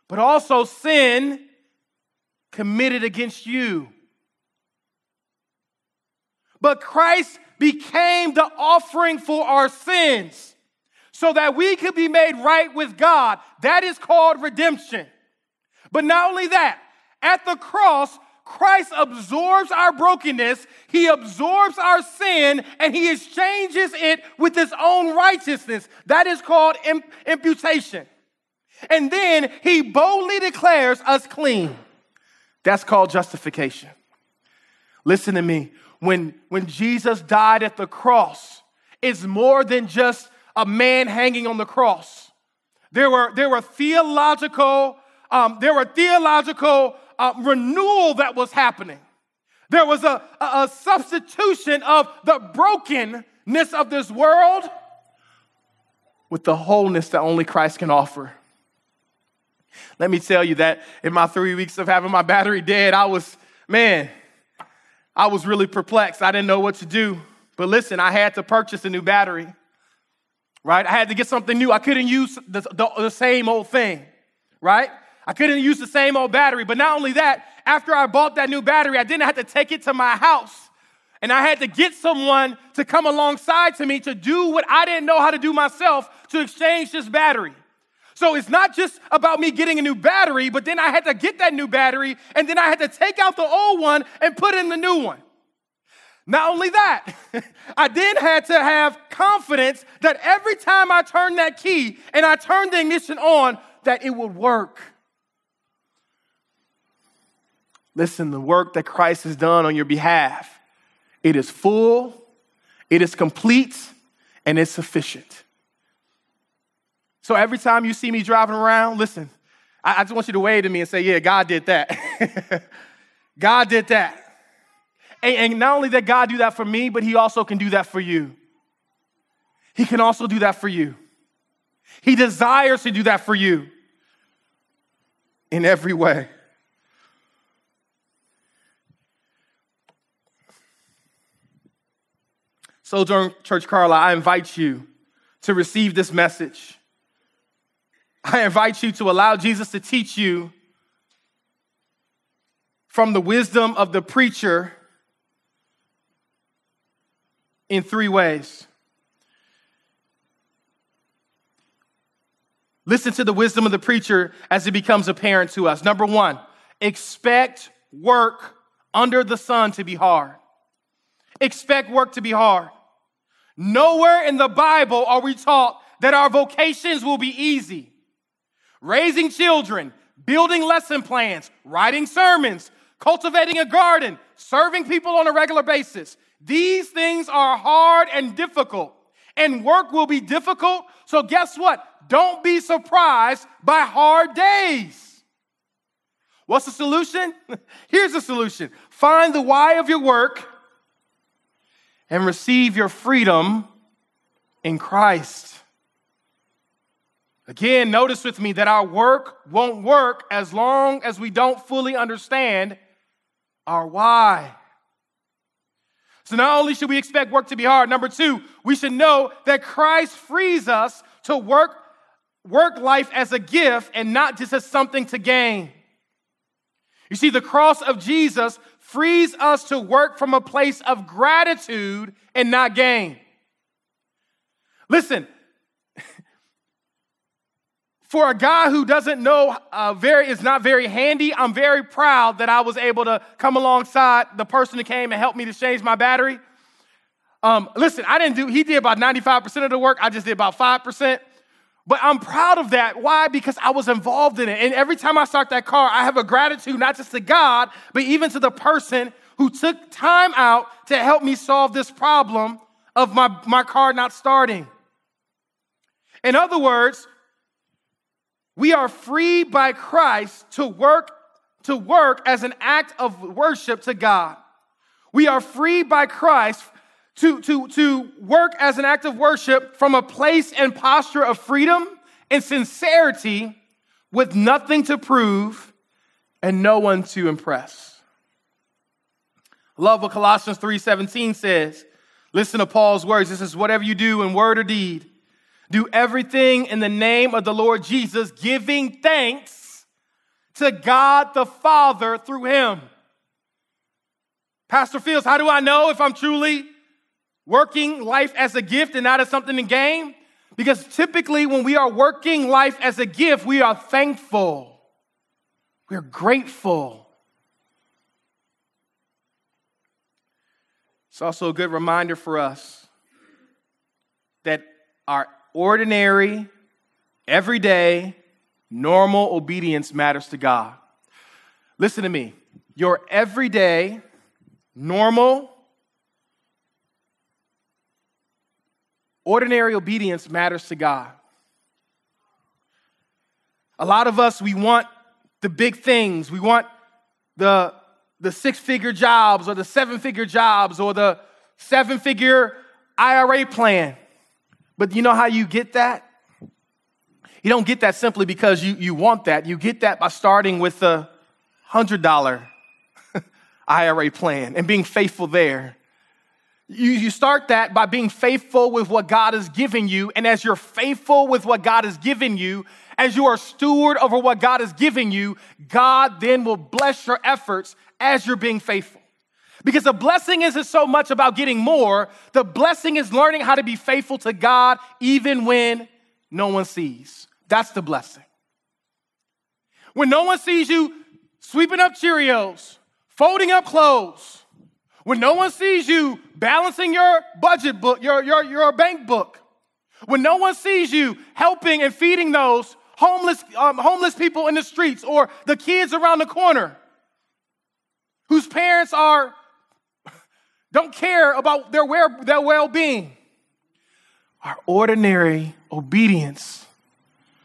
but 0.08 0.18
also 0.18 0.64
sin 0.64 1.40
committed 2.50 3.04
against 3.04 3.46
you. 3.46 3.88
but 6.60 6.80
Christ 6.80 7.38
became 7.58 8.34
the 8.34 8.48
offering 8.56 9.18
for 9.18 9.46
our 9.46 9.68
sins 9.68 10.54
so 11.12 11.32
that 11.32 11.56
we 11.56 11.76
could 11.76 11.94
be 11.94 12.08
made 12.08 12.34
right 12.36 12.74
with 12.74 12.96
God. 12.96 13.38
That 13.62 13.84
is 13.84 13.98
called 13.98 14.42
redemption. 14.42 15.06
But 15.92 16.04
not 16.04 16.30
only 16.30 16.48
that, 16.48 16.78
at 17.22 17.44
the 17.44 17.56
cross, 17.56 18.16
Christ 18.50 18.92
absorbs 18.96 19.70
our 19.70 19.92
brokenness, 19.92 20.66
he 20.88 21.06
absorbs 21.06 21.78
our 21.78 22.02
sin, 22.02 22.64
and 22.80 22.94
he 22.94 23.12
exchanges 23.12 23.92
it 23.94 24.22
with 24.38 24.56
his 24.56 24.74
own 24.78 25.14
righteousness. 25.16 25.88
That 26.06 26.26
is 26.26 26.42
called 26.42 26.76
imputation. 27.26 28.06
And 28.90 29.10
then 29.10 29.52
he 29.62 29.82
boldly 29.82 30.40
declares 30.40 31.00
us 31.02 31.26
clean. 31.28 31.76
That's 32.64 32.82
called 32.82 33.10
justification. 33.10 33.88
Listen 35.04 35.36
to 35.36 35.42
me. 35.42 35.72
When, 36.00 36.34
when 36.48 36.66
Jesus 36.66 37.20
died 37.20 37.62
at 37.62 37.76
the 37.76 37.86
cross, 37.86 38.62
it's 39.00 39.22
more 39.22 39.62
than 39.62 39.86
just 39.86 40.28
a 40.56 40.66
man 40.66 41.06
hanging 41.06 41.46
on 41.46 41.56
the 41.56 41.66
cross. 41.66 42.32
There 42.90 43.10
were, 43.10 43.32
there 43.32 43.48
were 43.48 43.60
theological, 43.60 44.96
um, 45.30 45.58
there 45.60 45.72
were 45.72 45.84
theological 45.84 46.96
uh, 47.20 47.34
renewal 47.38 48.14
that 48.14 48.34
was 48.34 48.50
happening. 48.50 48.98
There 49.68 49.84
was 49.84 50.02
a, 50.02 50.22
a, 50.40 50.44
a 50.44 50.68
substitution 50.68 51.82
of 51.82 52.08
the 52.24 52.38
brokenness 52.38 53.72
of 53.72 53.90
this 53.90 54.10
world 54.10 54.64
with 56.30 56.44
the 56.44 56.56
wholeness 56.56 57.10
that 57.10 57.20
only 57.20 57.44
Christ 57.44 57.78
can 57.78 57.90
offer. 57.90 58.32
Let 59.98 60.10
me 60.10 60.18
tell 60.18 60.42
you 60.42 60.54
that 60.56 60.82
in 61.04 61.12
my 61.12 61.26
three 61.26 61.54
weeks 61.54 61.76
of 61.78 61.86
having 61.86 62.10
my 62.10 62.22
battery 62.22 62.62
dead, 62.62 62.94
I 62.94 63.04
was, 63.04 63.36
man, 63.68 64.08
I 65.14 65.26
was 65.26 65.46
really 65.46 65.66
perplexed. 65.66 66.22
I 66.22 66.32
didn't 66.32 66.46
know 66.46 66.60
what 66.60 66.76
to 66.76 66.86
do. 66.86 67.20
But 67.56 67.68
listen, 67.68 68.00
I 68.00 68.10
had 68.10 68.34
to 68.36 68.42
purchase 68.42 68.84
a 68.86 68.90
new 68.90 69.02
battery, 69.02 69.46
right? 70.64 70.86
I 70.86 70.90
had 70.90 71.10
to 71.10 71.14
get 71.14 71.26
something 71.26 71.56
new. 71.56 71.70
I 71.70 71.78
couldn't 71.78 72.08
use 72.08 72.38
the, 72.48 72.62
the, 72.62 72.90
the 72.96 73.10
same 73.10 73.48
old 73.48 73.68
thing, 73.68 74.06
right? 74.62 74.88
I 75.30 75.32
couldn't 75.32 75.60
use 75.60 75.78
the 75.78 75.86
same 75.86 76.16
old 76.16 76.32
battery. 76.32 76.64
But 76.64 76.76
not 76.76 76.96
only 76.96 77.12
that, 77.12 77.44
after 77.64 77.94
I 77.94 78.08
bought 78.08 78.34
that 78.34 78.50
new 78.50 78.60
battery, 78.60 78.98
I 78.98 79.04
didn't 79.04 79.22
have 79.26 79.36
to 79.36 79.44
take 79.44 79.70
it 79.70 79.82
to 79.82 79.94
my 79.94 80.16
house. 80.16 80.70
And 81.22 81.32
I 81.32 81.42
had 81.42 81.60
to 81.60 81.68
get 81.68 81.94
someone 81.94 82.58
to 82.74 82.84
come 82.84 83.06
alongside 83.06 83.76
to 83.76 83.86
me 83.86 84.00
to 84.00 84.16
do 84.16 84.48
what 84.48 84.64
I 84.68 84.84
didn't 84.86 85.06
know 85.06 85.20
how 85.20 85.30
to 85.30 85.38
do 85.38 85.52
myself 85.52 86.10
to 86.30 86.40
exchange 86.40 86.90
this 86.90 87.08
battery. 87.08 87.52
So 88.14 88.34
it's 88.34 88.48
not 88.48 88.74
just 88.74 88.98
about 89.12 89.38
me 89.38 89.52
getting 89.52 89.78
a 89.78 89.82
new 89.82 89.94
battery, 89.94 90.50
but 90.50 90.64
then 90.64 90.80
I 90.80 90.88
had 90.88 91.04
to 91.04 91.14
get 91.14 91.38
that 91.38 91.54
new 91.54 91.68
battery 91.68 92.16
and 92.34 92.48
then 92.48 92.58
I 92.58 92.64
had 92.64 92.80
to 92.80 92.88
take 92.88 93.20
out 93.20 93.36
the 93.36 93.46
old 93.46 93.80
one 93.80 94.04
and 94.20 94.36
put 94.36 94.56
in 94.56 94.68
the 94.68 94.76
new 94.76 94.96
one. 94.96 95.22
Not 96.26 96.50
only 96.50 96.70
that, 96.70 97.14
I 97.76 97.86
then 97.86 98.16
had 98.16 98.46
to 98.46 98.54
have 98.54 98.98
confidence 99.10 99.84
that 100.00 100.18
every 100.24 100.56
time 100.56 100.90
I 100.90 101.02
turned 101.02 101.38
that 101.38 101.62
key 101.62 101.98
and 102.12 102.26
I 102.26 102.34
turned 102.34 102.72
the 102.72 102.80
ignition 102.80 103.16
on, 103.18 103.58
that 103.84 104.04
it 104.04 104.10
would 104.10 104.34
work. 104.34 104.80
Listen, 108.00 108.30
the 108.30 108.40
work 108.40 108.72
that 108.72 108.84
Christ 108.84 109.24
has 109.24 109.36
done 109.36 109.66
on 109.66 109.76
your 109.76 109.84
behalf, 109.84 110.58
it 111.22 111.36
is 111.36 111.50
full, 111.50 112.14
it 112.88 113.02
is 113.02 113.14
complete, 113.14 113.76
and 114.46 114.58
it's 114.58 114.70
sufficient. 114.70 115.44
So 117.20 117.34
every 117.34 117.58
time 117.58 117.84
you 117.84 117.92
see 117.92 118.10
me 118.10 118.22
driving 118.22 118.54
around, 118.54 118.96
listen, 118.96 119.28
I, 119.84 120.02
just 120.02 120.14
want 120.14 120.28
you 120.28 120.32
to 120.32 120.40
wave 120.40 120.62
to 120.62 120.70
me 120.70 120.80
and 120.80 120.88
say, 120.88 121.02
Yeah, 121.02 121.18
God 121.18 121.46
did 121.46 121.66
that. 121.66 122.64
God 123.38 123.68
did 123.68 123.88
that. 123.88 124.16
And, 125.22 125.36
and 125.36 125.58
not 125.58 125.76
only 125.76 125.90
did 125.90 126.06
God 126.06 126.30
do 126.30 126.38
that 126.38 126.54
for 126.54 126.64
me, 126.64 126.88
but 126.88 127.02
He 127.02 127.16
also 127.16 127.44
can 127.44 127.58
do 127.58 127.68
that 127.68 127.84
for 127.84 128.00
you. 128.00 128.34
He 129.74 129.84
can 129.84 130.00
also 130.00 130.26
do 130.26 130.38
that 130.38 130.52
for 130.52 130.68
you. 130.68 130.94
He 132.00 132.16
desires 132.16 132.82
to 132.84 132.92
do 132.92 133.02
that 133.02 133.26
for 133.26 133.34
you 133.34 133.66
in 135.50 135.66
every 135.66 135.92
way. 135.92 136.30
Sojourn 142.90 143.32
Church 143.44 143.68
Carlisle, 143.68 144.02
I 144.02 144.12
invite 144.12 144.56
you 144.56 144.84
to 145.42 145.54
receive 145.54 145.94
this 145.94 146.12
message. 146.12 146.76
I 148.24 148.42
invite 148.42 148.82
you 148.82 148.90
to 148.90 149.08
allow 149.08 149.36
Jesus 149.36 149.70
to 149.70 149.78
teach 149.78 150.18
you 150.18 150.52
from 152.88 153.12
the 153.12 153.20
wisdom 153.20 153.76
of 153.76 153.92
the 153.92 154.02
preacher 154.02 154.72
in 157.68 157.84
three 157.84 158.08
ways. 158.08 158.66
Listen 162.86 163.12
to 163.12 163.22
the 163.22 163.32
wisdom 163.32 163.66
of 163.66 163.70
the 163.70 163.78
preacher 163.78 164.32
as 164.50 164.66
it 164.66 164.72
becomes 164.72 165.06
apparent 165.06 165.52
to 165.52 165.68
us. 165.68 165.84
Number 165.84 166.06
one, 166.06 166.40
expect 166.80 167.70
work 167.92 168.56
under 168.92 169.22
the 169.22 169.36
sun 169.36 169.70
to 169.70 169.84
be 169.84 169.94
hard. 169.94 170.34
Expect 171.40 171.88
work 171.88 172.14
to 172.14 172.20
be 172.20 172.32
hard. 172.32 172.70
Nowhere 173.62 174.26
in 174.26 174.38
the 174.38 174.48
Bible 174.48 175.04
are 175.04 175.20
we 175.20 175.34
taught 175.34 175.82
that 176.00 176.14
our 176.14 176.30
vocations 176.30 177.04
will 177.04 177.18
be 177.18 177.28
easy 177.28 177.92
raising 178.80 179.28
children, 179.28 179.92
building 180.24 180.62
lesson 180.62 181.02
plans, 181.02 181.50
writing 181.66 182.06
sermons, 182.06 182.70
cultivating 182.98 183.58
a 183.58 183.66
garden, 183.66 184.18
serving 184.34 184.86
people 184.86 185.12
on 185.12 185.26
a 185.26 185.32
regular 185.32 185.62
basis. 185.62 186.16
These 186.40 186.88
things 186.88 187.28
are 187.28 187.58
hard 187.58 188.08
and 188.10 188.34
difficult, 188.34 188.94
and 189.36 189.62
work 189.62 189.92
will 189.92 190.06
be 190.06 190.20
difficult. 190.20 190.86
So, 191.04 191.22
guess 191.22 191.58
what? 191.58 191.84
Don't 192.08 192.42
be 192.42 192.60
surprised 192.60 193.46
by 193.62 193.80
hard 193.80 194.32
days. 194.32 195.22
What's 196.46 196.64
the 196.64 196.72
solution? 196.72 197.34
Here's 197.88 198.14
the 198.14 198.22
solution 198.22 198.70
find 198.88 199.34
the 199.34 199.42
why 199.42 199.74
of 199.74 199.90
your 199.90 200.00
work 200.00 200.46
and 202.10 202.26
receive 202.26 202.76
your 202.76 202.88
freedom 202.88 203.66
in 204.62 204.78
Christ. 204.78 205.56
Again, 207.46 207.90
notice 207.90 208.24
with 208.24 208.40
me 208.40 208.52
that 208.52 208.68
our 208.68 208.86
work 208.86 209.38
won't 209.50 209.82
work 209.82 210.24
as 210.30 210.52
long 210.52 211.02
as 211.02 211.18
we 211.18 211.30
don't 211.30 211.60
fully 211.66 211.96
understand 211.96 212.76
our 213.66 213.86
why. 213.86 214.54
So, 216.24 216.36
not 216.36 216.60
only 216.60 216.74
should 216.74 216.88
we 216.88 216.98
expect 216.98 217.32
work 217.32 217.48
to 217.48 217.56
be 217.56 217.64
hard, 217.64 217.90
number 217.90 218.08
two, 218.08 218.40
we 218.64 218.76
should 218.76 218.92
know 218.92 219.32
that 219.46 219.62
Christ 219.62 220.12
frees 220.12 220.68
us 220.68 221.02
to 221.24 221.36
work, 221.36 221.76
work 222.46 222.78
life 222.78 223.10
as 223.12 223.32
a 223.32 223.38
gift 223.40 223.90
and 223.94 224.12
not 224.12 224.38
just 224.38 224.52
as 224.52 224.64
something 224.64 225.06
to 225.06 225.18
gain. 225.18 225.72
You 227.10 227.16
see, 227.16 227.30
the 227.30 227.40
cross 227.40 227.82
of 227.82 227.98
Jesus 227.98 228.60
frees 228.90 229.34
us 229.36 229.64
to 229.68 229.78
work 229.78 230.18
from 230.18 230.34
a 230.34 230.40
place 230.40 230.80
of 230.80 231.06
gratitude 231.06 232.12
and 232.34 232.50
not 232.50 232.74
gain. 232.74 233.16
Listen, 234.88 235.28
for 238.02 238.28
a 238.28 238.34
guy 238.34 238.68
who 238.68 238.84
doesn't 238.84 239.22
know 239.22 239.56
uh, 239.72 239.94
very 239.94 240.26
is 240.26 240.42
not 240.42 240.62
very 240.62 240.88
handy 240.88 241.32
i'm 241.32 241.54
very 241.54 241.84
proud 241.84 242.38
that 242.38 242.48
i 242.48 242.60
was 242.60 242.76
able 242.76 243.04
to 243.04 243.22
come 243.38 243.56
alongside 243.56 244.26
the 244.36 244.44
person 244.44 244.78
who 244.78 244.84
came 244.84 245.12
and 245.12 245.20
helped 245.20 245.36
me 245.36 245.44
to 245.44 245.54
change 245.54 245.80
my 245.80 245.94
battery 245.94 246.40
um, 247.44 247.68
listen 247.76 248.04
i 248.08 248.18
didn't 248.18 248.34
do 248.34 248.48
he 248.48 248.64
did 248.64 248.76
about 248.76 248.98
95% 248.98 249.62
of 249.62 249.70
the 249.70 249.78
work 249.78 249.98
i 250.00 250.10
just 250.10 250.26
did 250.26 250.32
about 250.32 250.58
5% 250.58 251.20
but 251.90 251.98
i'm 252.02 252.20
proud 252.20 252.56
of 252.56 252.70
that. 252.70 253.02
Why? 253.02 253.26
Because 253.26 253.58
i 253.60 253.70
was 253.70 253.88
involved 253.88 254.38
in 254.38 254.48
it. 254.48 254.58
And 254.60 254.72
every 254.72 254.96
time 254.96 255.18
i 255.18 255.24
start 255.24 255.50
that 255.50 255.66
car 255.66 255.90
i 255.92 256.04
have 256.04 256.16
a 256.16 256.24
gratitude 256.24 256.78
not 256.78 256.96
just 256.96 257.10
to 257.10 257.20
god 257.20 257.68
but 257.92 258.04
even 258.04 258.30
to 258.30 258.38
the 258.38 258.50
person 258.50 259.12
who 259.36 259.50
took 259.50 259.76
time 259.90 260.32
out 260.36 260.66
to 260.86 260.96
help 260.96 261.22
me 261.22 261.34
solve 261.34 261.72
this 261.72 261.90
problem 261.90 262.60
of 262.94 263.14
my, 263.14 263.34
my 263.46 263.62
car 263.62 263.92
not 263.92 264.12
starting. 264.12 264.66
In 266.22 266.36
other 266.36 266.58
words 266.58 267.08
we 268.56 268.72
are 268.72 268.88
free 268.88 269.42
by 269.42 269.72
Christ 269.72 270.48
to 270.52 270.66
work 270.66 271.10
to 271.64 271.76
work 271.76 272.22
as 272.24 272.44
an 272.44 272.54
act 272.60 272.94
of 273.00 273.20
worship 273.20 273.82
to 273.82 273.94
God. 273.94 274.36
We 275.12 275.26
are 275.26 275.40
free 275.40 275.82
by 275.82 276.06
Christ 276.06 276.62
to, 277.20 277.40
to, 277.42 277.68
to 277.68 278.10
work 278.20 278.54
as 278.58 278.78
an 278.78 278.86
act 278.86 279.04
of 279.04 279.16
worship 279.16 279.76
from 279.76 279.94
a 279.94 280.02
place 280.02 280.52
and 280.52 280.74
posture 280.74 281.24
of 281.24 281.38
freedom 281.38 281.86
and 282.30 282.42
sincerity 282.42 283.56
with 284.10 284.34
nothing 284.34 284.82
to 284.84 284.96
prove 284.96 285.72
and 286.42 286.62
no 286.62 286.78
one 286.78 287.02
to 287.02 287.28
impress. 287.28 288.00
Love 289.76 290.02
what 290.02 290.12
Colossians 290.12 290.58
3:17 290.58 291.34
says. 291.34 291.84
Listen 292.32 292.60
to 292.60 292.66
Paul's 292.66 293.04
words. 293.04 293.28
This 293.28 293.40
is 293.40 293.56
whatever 293.56 293.84
you 293.84 293.94
do 293.94 294.22
in 294.22 294.32
word 294.32 294.58
or 294.58 294.62
deed, 294.62 295.10
do 295.70 295.88
everything 295.92 296.66
in 296.66 296.78
the 296.78 296.88
name 296.88 297.34
of 297.34 297.44
the 297.44 297.52
Lord 297.52 297.82
Jesus, 297.82 298.30
giving 298.30 299.00
thanks 299.02 299.84
to 300.54 300.70
God 300.70 301.34
the 301.34 301.44
Father 301.44 302.16
through 302.18 302.44
him. 302.44 302.80
Pastor 304.68 305.00
Fields, 305.00 305.26
how 305.26 305.36
do 305.36 305.48
I 305.48 305.60
know 305.60 305.90
if 305.90 306.00
I'm 306.00 306.12
truly 306.12 306.66
working 307.46 308.02
life 308.02 308.32
as 308.36 308.54
a 308.54 308.62
gift 308.62 308.94
and 308.94 309.04
not 309.04 309.20
as 309.20 309.28
something 309.28 309.56
to 309.56 309.62
gain? 309.62 310.14
Because 310.56 310.84
typically, 310.84 311.46
when 311.46 311.64
we 311.64 311.76
are 311.76 311.90
working 311.90 312.48
life 312.48 312.76
as 312.80 312.98
a 312.98 313.06
gift, 313.06 313.46
we 313.46 313.62
are 313.62 313.74
thankful, 313.74 314.80
we're 315.88 316.00
grateful. 316.00 317.06
It's 321.10 321.22
also 321.22 321.50
a 321.50 321.52
good 321.52 321.70
reminder 321.70 322.16
for 322.16 322.38
us 322.38 322.86
that 324.44 324.62
our 325.06 325.28
ordinary, 325.52 326.48
everyday, 327.28 328.16
normal 328.70 329.34
obedience 329.34 329.92
matters 329.92 330.28
to 330.28 330.36
God. 330.36 330.74
Listen 331.78 332.04
to 332.04 332.08
me. 332.08 332.34
Your 332.74 333.00
everyday, 333.10 334.00
normal, 334.74 335.50
ordinary 339.30 339.76
obedience 339.76 340.28
matters 340.28 340.66
to 340.66 340.74
God. 340.74 341.08
A 343.78 343.86
lot 343.86 344.08
of 344.08 344.18
us, 344.18 344.42
we 344.42 344.54
want 344.54 344.88
the 345.40 345.48
big 345.48 345.76
things. 345.76 346.32
We 346.32 346.40
want 346.40 346.66
the, 347.36 347.72
the 348.18 348.32
six 348.32 348.58
figure 348.58 348.92
jobs 348.92 349.46
or 349.46 349.54
the 349.54 349.62
seven 349.62 350.00
figure 350.00 350.26
jobs 350.26 350.80
or 350.80 350.92
the 350.92 351.20
seven 351.58 352.00
figure 352.00 352.56
IRA 352.98 353.46
plan. 353.46 353.96
But 354.76 354.96
you 354.96 355.00
know 355.00 355.14
how 355.14 355.26
you 355.26 355.46
get 355.46 355.74
that? 355.74 356.10
You 356.40 357.50
don't 357.50 357.66
get 357.66 357.80
that 357.80 357.94
simply 357.94 358.26
because 358.26 358.64
you, 358.64 358.74
you 358.74 358.94
want 358.94 359.26
that. 359.26 359.46
You 359.46 359.56
get 359.56 359.82
that 359.82 360.00
by 360.00 360.08
starting 360.08 360.58
with 360.58 360.80
the 360.80 361.08
$100 361.70 362.46
IRA 363.68 364.10
plan 364.10 364.56
and 364.56 364.66
being 364.66 364.82
faithful 364.82 365.28
there. 365.28 365.76
You, 366.72 366.92
you 366.92 367.10
start 367.10 367.48
that 367.48 367.74
by 367.74 367.86
being 367.86 368.08
faithful 368.08 368.70
with 368.70 368.88
what 368.88 369.08
God 369.08 369.34
has 369.34 369.48
given 369.48 369.88
you. 369.88 370.12
And 370.14 370.24
as 370.24 370.44
you're 370.44 370.54
faithful 370.54 371.26
with 371.26 371.44
what 371.44 371.64
God 371.64 371.84
has 371.84 371.98
given 371.98 372.36
you, 372.36 372.64
as 372.96 373.16
you 373.16 373.26
are 373.26 373.36
steward 373.36 373.96
over 373.96 374.16
what 374.16 374.38
God 374.38 374.60
has 374.60 374.72
given 374.72 375.10
you, 375.10 375.36
God 375.68 376.20
then 376.20 376.44
will 376.44 376.56
bless 376.56 377.08
your 377.08 377.18
efforts 377.24 377.74
as 377.98 378.24
you're 378.24 378.36
being 378.36 378.60
faithful. 378.60 379.00
Because 379.64 379.82
the 379.82 379.92
blessing 379.92 380.42
isn't 380.42 380.64
so 380.64 380.86
much 380.86 381.10
about 381.10 381.34
getting 381.34 381.58
more, 381.58 382.08
the 382.32 382.44
blessing 382.44 382.96
is 382.96 383.12
learning 383.12 383.40
how 383.40 383.56
to 383.56 383.64
be 383.64 383.74
faithful 383.74 384.18
to 384.18 384.32
God 384.32 384.78
even 385.00 385.44
when 385.44 385.88
no 386.30 386.48
one 386.48 386.64
sees. 386.64 387.26
That's 387.48 387.70
the 387.72 387.82
blessing. 387.82 388.24
When 389.92 390.08
no 390.08 390.22
one 390.22 390.38
sees 390.38 390.68
you 390.68 390.94
sweeping 391.40 391.80
up 391.80 391.94
Cheerios, 391.94 392.78
folding 393.08 393.50
up 393.50 393.64
clothes, 393.64 394.39
when 395.10 395.18
no 395.18 395.34
one 395.34 395.50
sees 395.50 395.88
you 395.88 396.20
balancing 396.36 396.94
your 396.94 397.20
budget 397.40 397.80
book, 397.80 398.00
your, 398.00 398.22
your, 398.22 398.44
your 398.44 398.70
bank 398.70 399.08
book, 399.08 399.40
when 400.04 400.22
no 400.22 400.36
one 400.36 400.54
sees 400.54 400.92
you 400.92 401.18
helping 401.34 401.82
and 401.82 401.92
feeding 401.92 402.30
those 402.30 402.76
homeless, 402.96 403.42
um, 403.56 403.76
homeless 403.76 404.14
people 404.14 404.46
in 404.46 404.54
the 404.54 404.62
streets 404.62 405.02
or 405.02 405.28
the 405.46 405.56
kids 405.56 405.92
around 405.92 406.20
the 406.20 406.26
corner 406.26 406.76
whose 408.28 408.46
parents 408.46 408.92
are 408.92 409.34
don't 410.72 410.94
care 410.94 411.32
about 411.32 411.72
their, 411.72 411.82
their 412.22 412.40
well-being 412.40 413.16
our 414.44 414.58
ordinary 414.66 415.56
obedience 415.72 416.66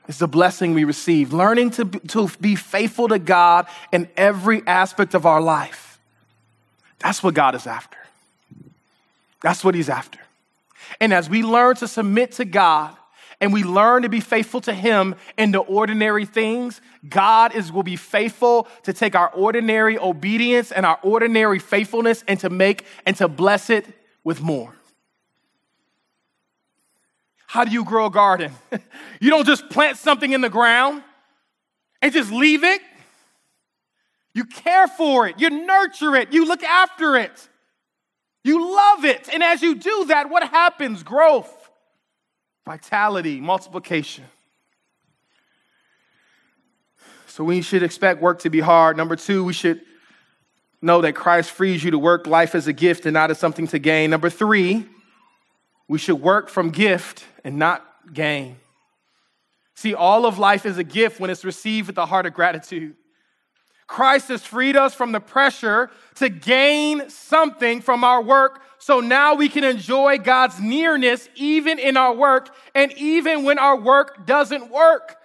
is 0.08 0.20
the 0.20 0.28
blessing 0.28 0.76
we 0.76 0.84
receive. 0.84 1.34
Learning 1.34 1.72
to, 1.72 1.86
to 1.86 2.30
be 2.40 2.56
faithful 2.56 3.08
to 3.08 3.18
God 3.18 3.66
in 3.92 4.08
every 4.16 4.62
aspect 4.68 5.16
of 5.16 5.26
our 5.26 5.42
life. 5.42 5.85
That's 7.00 7.22
what 7.22 7.34
God 7.34 7.56
is 7.56 7.68
after. 7.68 7.98
That's 9.42 9.64
what 9.64 9.76
He's 9.76 9.90
after. 9.90 10.20
And 11.00 11.14
as 11.14 11.30
we 11.30 11.44
learn 11.44 11.76
to 11.78 11.88
submit 11.88 12.34
to 12.34 12.46
God 12.46 12.96
and 13.42 13.52
we 13.52 13.64
learn 13.64 14.04
to 14.04 14.10
be 14.10 14.22
faithful 14.22 14.62
to 14.62 14.74
Him 14.74 15.16
in 15.38 15.52
the 15.52 15.60
ordinary 15.60 16.26
things, 16.26 16.82
God 17.08 17.56
is, 17.56 17.72
will 17.72 17.84
be 17.84 17.96
faithful 17.96 18.68
to 18.84 18.94
take 18.94 19.16
our 19.16 19.30
ordinary 19.30 19.98
obedience 19.98 20.72
and 20.72 20.86
our 20.86 21.00
ordinary 21.04 21.60
faithfulness 21.60 22.24
and 22.28 22.40
to 22.40 22.50
make 22.50 22.86
and 23.06 23.16
to 23.18 23.28
bless 23.28 23.70
it 23.70 23.86
with 24.24 24.42
more. 24.42 24.74
How 27.48 27.64
do 27.64 27.72
you 27.72 27.86
grow 27.86 28.08
a 28.08 28.12
garden? 28.12 28.52
you 29.20 29.30
don't 29.30 29.46
just 29.46 29.70
plant 29.70 29.98
something 29.98 30.32
in 30.32 30.42
the 30.42 30.50
ground 30.50 31.04
and 32.02 32.12
just 32.12 32.32
leave 32.32 32.64
it. 32.64 32.82
You 34.36 34.44
care 34.44 34.88
for 34.88 35.28
it, 35.28 35.40
you 35.40 35.50
nurture 35.50 36.14
it, 36.16 36.34
you 36.34 36.46
look 36.46 36.62
after 36.62 37.16
it, 37.16 37.50
you 38.44 38.76
love 38.76 39.06
it. 39.06 39.30
And 39.34 39.42
as 39.42 39.62
you 39.62 39.76
do 39.76 40.06
that, 40.10 40.30
what 40.30 40.44
happens? 40.50 41.04
Growth, 41.04 41.70
vitality, 42.66 43.40
multiplication. 43.40 44.26
So 47.28 47.46
we 47.46 47.62
should 47.62 47.82
expect 47.82 48.22
work 48.22 48.40
to 48.40 48.50
be 48.50 48.60
hard. 48.60 48.98
Number 48.98 49.16
two, 49.16 49.46
we 49.46 49.54
should 49.54 49.82
know 50.82 51.02
that 51.02 51.16
Christ 51.16 51.52
frees 51.52 51.82
you 51.82 51.92
to 51.92 51.98
work 51.98 52.28
life 52.28 52.56
as 52.56 52.68
a 52.68 52.74
gift 52.74 53.06
and 53.06 53.14
not 53.14 53.32
as 53.32 53.40
something 53.40 53.68
to 53.68 53.80
gain. 53.80 54.10
Number 54.10 54.30
three, 54.30 54.86
we 55.88 55.98
should 55.98 56.22
work 56.22 56.50
from 56.50 56.72
gift 56.72 57.24
and 57.46 57.58
not 57.58 57.86
gain. 58.14 58.58
See, 59.76 59.94
all 59.94 60.26
of 60.26 60.40
life 60.40 60.66
is 60.66 60.78
a 60.78 60.84
gift 60.84 61.22
when 61.22 61.30
it's 61.30 61.46
received 61.46 61.88
with 61.88 61.98
a 61.98 62.06
heart 62.06 62.26
of 62.26 62.34
gratitude. 62.34 62.96
Christ 63.88 64.30
has 64.30 64.44
freed 64.44 64.76
us 64.76 64.94
from 64.94 65.12
the 65.12 65.20
pressure 65.20 65.92
to 66.16 66.30
gain 66.30 67.10
something 67.10 67.82
from 67.82 68.04
our 68.04 68.22
work, 68.22 68.62
so 68.80 69.00
now 69.00 69.36
we 69.36 69.50
can 69.50 69.64
enjoy 69.64 70.18
God's 70.18 70.60
nearness 70.60 71.30
even 71.36 71.78
in 71.78 71.98
our 71.98 72.14
work 72.14 72.54
and 72.74 72.92
even 72.94 73.44
when 73.44 73.60
our 73.60 73.80
work 73.80 74.26
doesn't 74.26 74.72
work. 74.72 75.18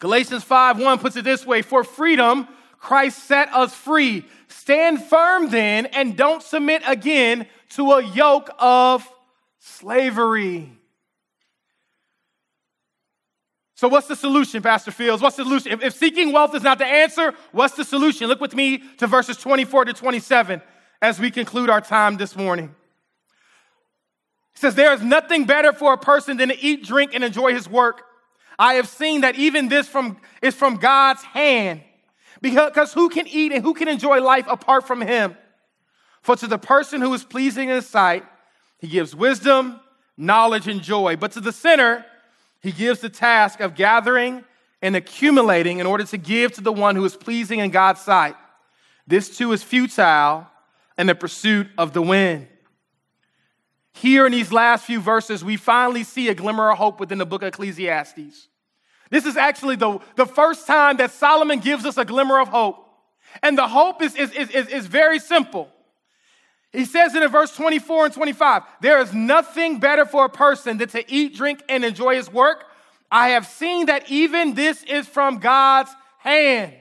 Galatians 0.00 0.42
5 0.42 0.80
1 0.80 0.98
puts 0.98 1.16
it 1.16 1.24
this 1.24 1.46
way 1.46 1.62
For 1.62 1.84
freedom, 1.84 2.48
Christ 2.78 3.24
set 3.24 3.52
us 3.52 3.74
free. 3.74 4.24
Stand 4.48 5.02
firm 5.02 5.50
then 5.50 5.86
and 5.86 6.16
don't 6.16 6.42
submit 6.42 6.82
again 6.86 7.46
to 7.70 7.92
a 7.92 8.02
yoke 8.02 8.50
of 8.58 9.08
slavery. 9.58 10.79
So, 13.80 13.88
what's 13.88 14.08
the 14.08 14.14
solution, 14.14 14.60
Pastor 14.60 14.90
Fields? 14.90 15.22
What's 15.22 15.36
the 15.36 15.42
solution? 15.42 15.72
If, 15.72 15.82
if, 15.82 15.94
seeking 15.94 16.32
wealth 16.32 16.54
is 16.54 16.62
not 16.62 16.76
the 16.76 16.84
answer, 16.84 17.32
what's 17.50 17.76
the 17.76 17.84
solution? 17.86 18.28
Look 18.28 18.38
with 18.38 18.54
me 18.54 18.82
to 18.98 19.06
verses 19.06 19.38
24 19.38 19.86
to 19.86 19.94
27 19.94 20.60
as 21.00 21.18
we 21.18 21.30
conclude 21.30 21.70
our 21.70 21.80
time 21.80 22.18
this 22.18 22.36
morning. 22.36 22.74
It 24.54 24.58
says, 24.60 24.74
There 24.74 24.92
is 24.92 25.00
nothing 25.00 25.46
better 25.46 25.72
for 25.72 25.94
a 25.94 25.96
person 25.96 26.36
than 26.36 26.50
to 26.50 26.58
eat, 26.60 26.84
drink, 26.84 27.14
and 27.14 27.24
enjoy 27.24 27.54
his 27.54 27.70
work. 27.70 28.02
I 28.58 28.74
have 28.74 28.86
seen 28.86 29.22
that 29.22 29.36
even 29.36 29.70
this 29.70 29.88
from, 29.88 30.18
is 30.42 30.54
from 30.54 30.76
God's 30.76 31.22
hand. 31.22 31.80
Because 32.42 32.92
who 32.92 33.08
can 33.08 33.26
eat 33.28 33.50
and 33.50 33.64
who 33.64 33.72
can 33.72 33.88
enjoy 33.88 34.20
life 34.20 34.44
apart 34.46 34.86
from 34.86 35.00
him? 35.00 35.38
For 36.20 36.36
to 36.36 36.46
the 36.46 36.58
person 36.58 37.00
who 37.00 37.14
is 37.14 37.24
pleasing 37.24 37.70
in 37.70 37.76
his 37.76 37.86
sight, 37.86 38.26
he 38.78 38.88
gives 38.88 39.16
wisdom, 39.16 39.80
knowledge, 40.18 40.68
and 40.68 40.82
joy. 40.82 41.16
But 41.16 41.32
to 41.32 41.40
the 41.40 41.50
sinner, 41.50 42.04
he 42.60 42.72
gives 42.72 43.00
the 43.00 43.08
task 43.08 43.60
of 43.60 43.74
gathering 43.74 44.44
and 44.82 44.96
accumulating 44.96 45.78
in 45.78 45.86
order 45.86 46.04
to 46.04 46.16
give 46.16 46.52
to 46.52 46.60
the 46.60 46.72
one 46.72 46.96
who 46.96 47.04
is 47.04 47.16
pleasing 47.16 47.60
in 47.60 47.70
God's 47.70 48.00
sight. 48.00 48.36
This 49.06 49.36
too 49.36 49.52
is 49.52 49.62
futile 49.62 50.46
in 50.96 51.06
the 51.06 51.14
pursuit 51.14 51.66
of 51.76 51.92
the 51.92 52.02
wind. 52.02 52.46
Here 53.92 54.24
in 54.24 54.32
these 54.32 54.52
last 54.52 54.84
few 54.84 55.00
verses, 55.00 55.44
we 55.44 55.56
finally 55.56 56.04
see 56.04 56.28
a 56.28 56.34
glimmer 56.34 56.70
of 56.70 56.78
hope 56.78 57.00
within 57.00 57.18
the 57.18 57.26
book 57.26 57.42
of 57.42 57.48
Ecclesiastes. 57.48 58.48
This 59.10 59.26
is 59.26 59.36
actually 59.36 59.76
the, 59.76 59.98
the 60.14 60.26
first 60.26 60.66
time 60.66 60.98
that 60.98 61.10
Solomon 61.10 61.58
gives 61.58 61.84
us 61.84 61.98
a 61.98 62.04
glimmer 62.04 62.40
of 62.40 62.48
hope. 62.48 62.86
And 63.42 63.58
the 63.58 63.66
hope 63.66 64.02
is, 64.02 64.14
is, 64.14 64.30
is, 64.32 64.68
is 64.68 64.86
very 64.86 65.18
simple. 65.18 65.68
He 66.72 66.84
says 66.84 67.14
it 67.14 67.22
in 67.22 67.30
verse 67.30 67.54
24 67.56 68.06
and 68.06 68.14
25 68.14 68.62
there 68.80 69.00
is 69.00 69.12
nothing 69.12 69.80
better 69.80 70.04
for 70.04 70.24
a 70.24 70.28
person 70.28 70.78
than 70.78 70.88
to 70.90 71.12
eat, 71.12 71.34
drink, 71.34 71.62
and 71.68 71.84
enjoy 71.84 72.14
his 72.14 72.32
work. 72.32 72.64
I 73.10 73.30
have 73.30 73.46
seen 73.46 73.86
that 73.86 74.10
even 74.10 74.54
this 74.54 74.82
is 74.84 75.06
from 75.06 75.38
God's 75.38 75.90
hand. 76.18 76.74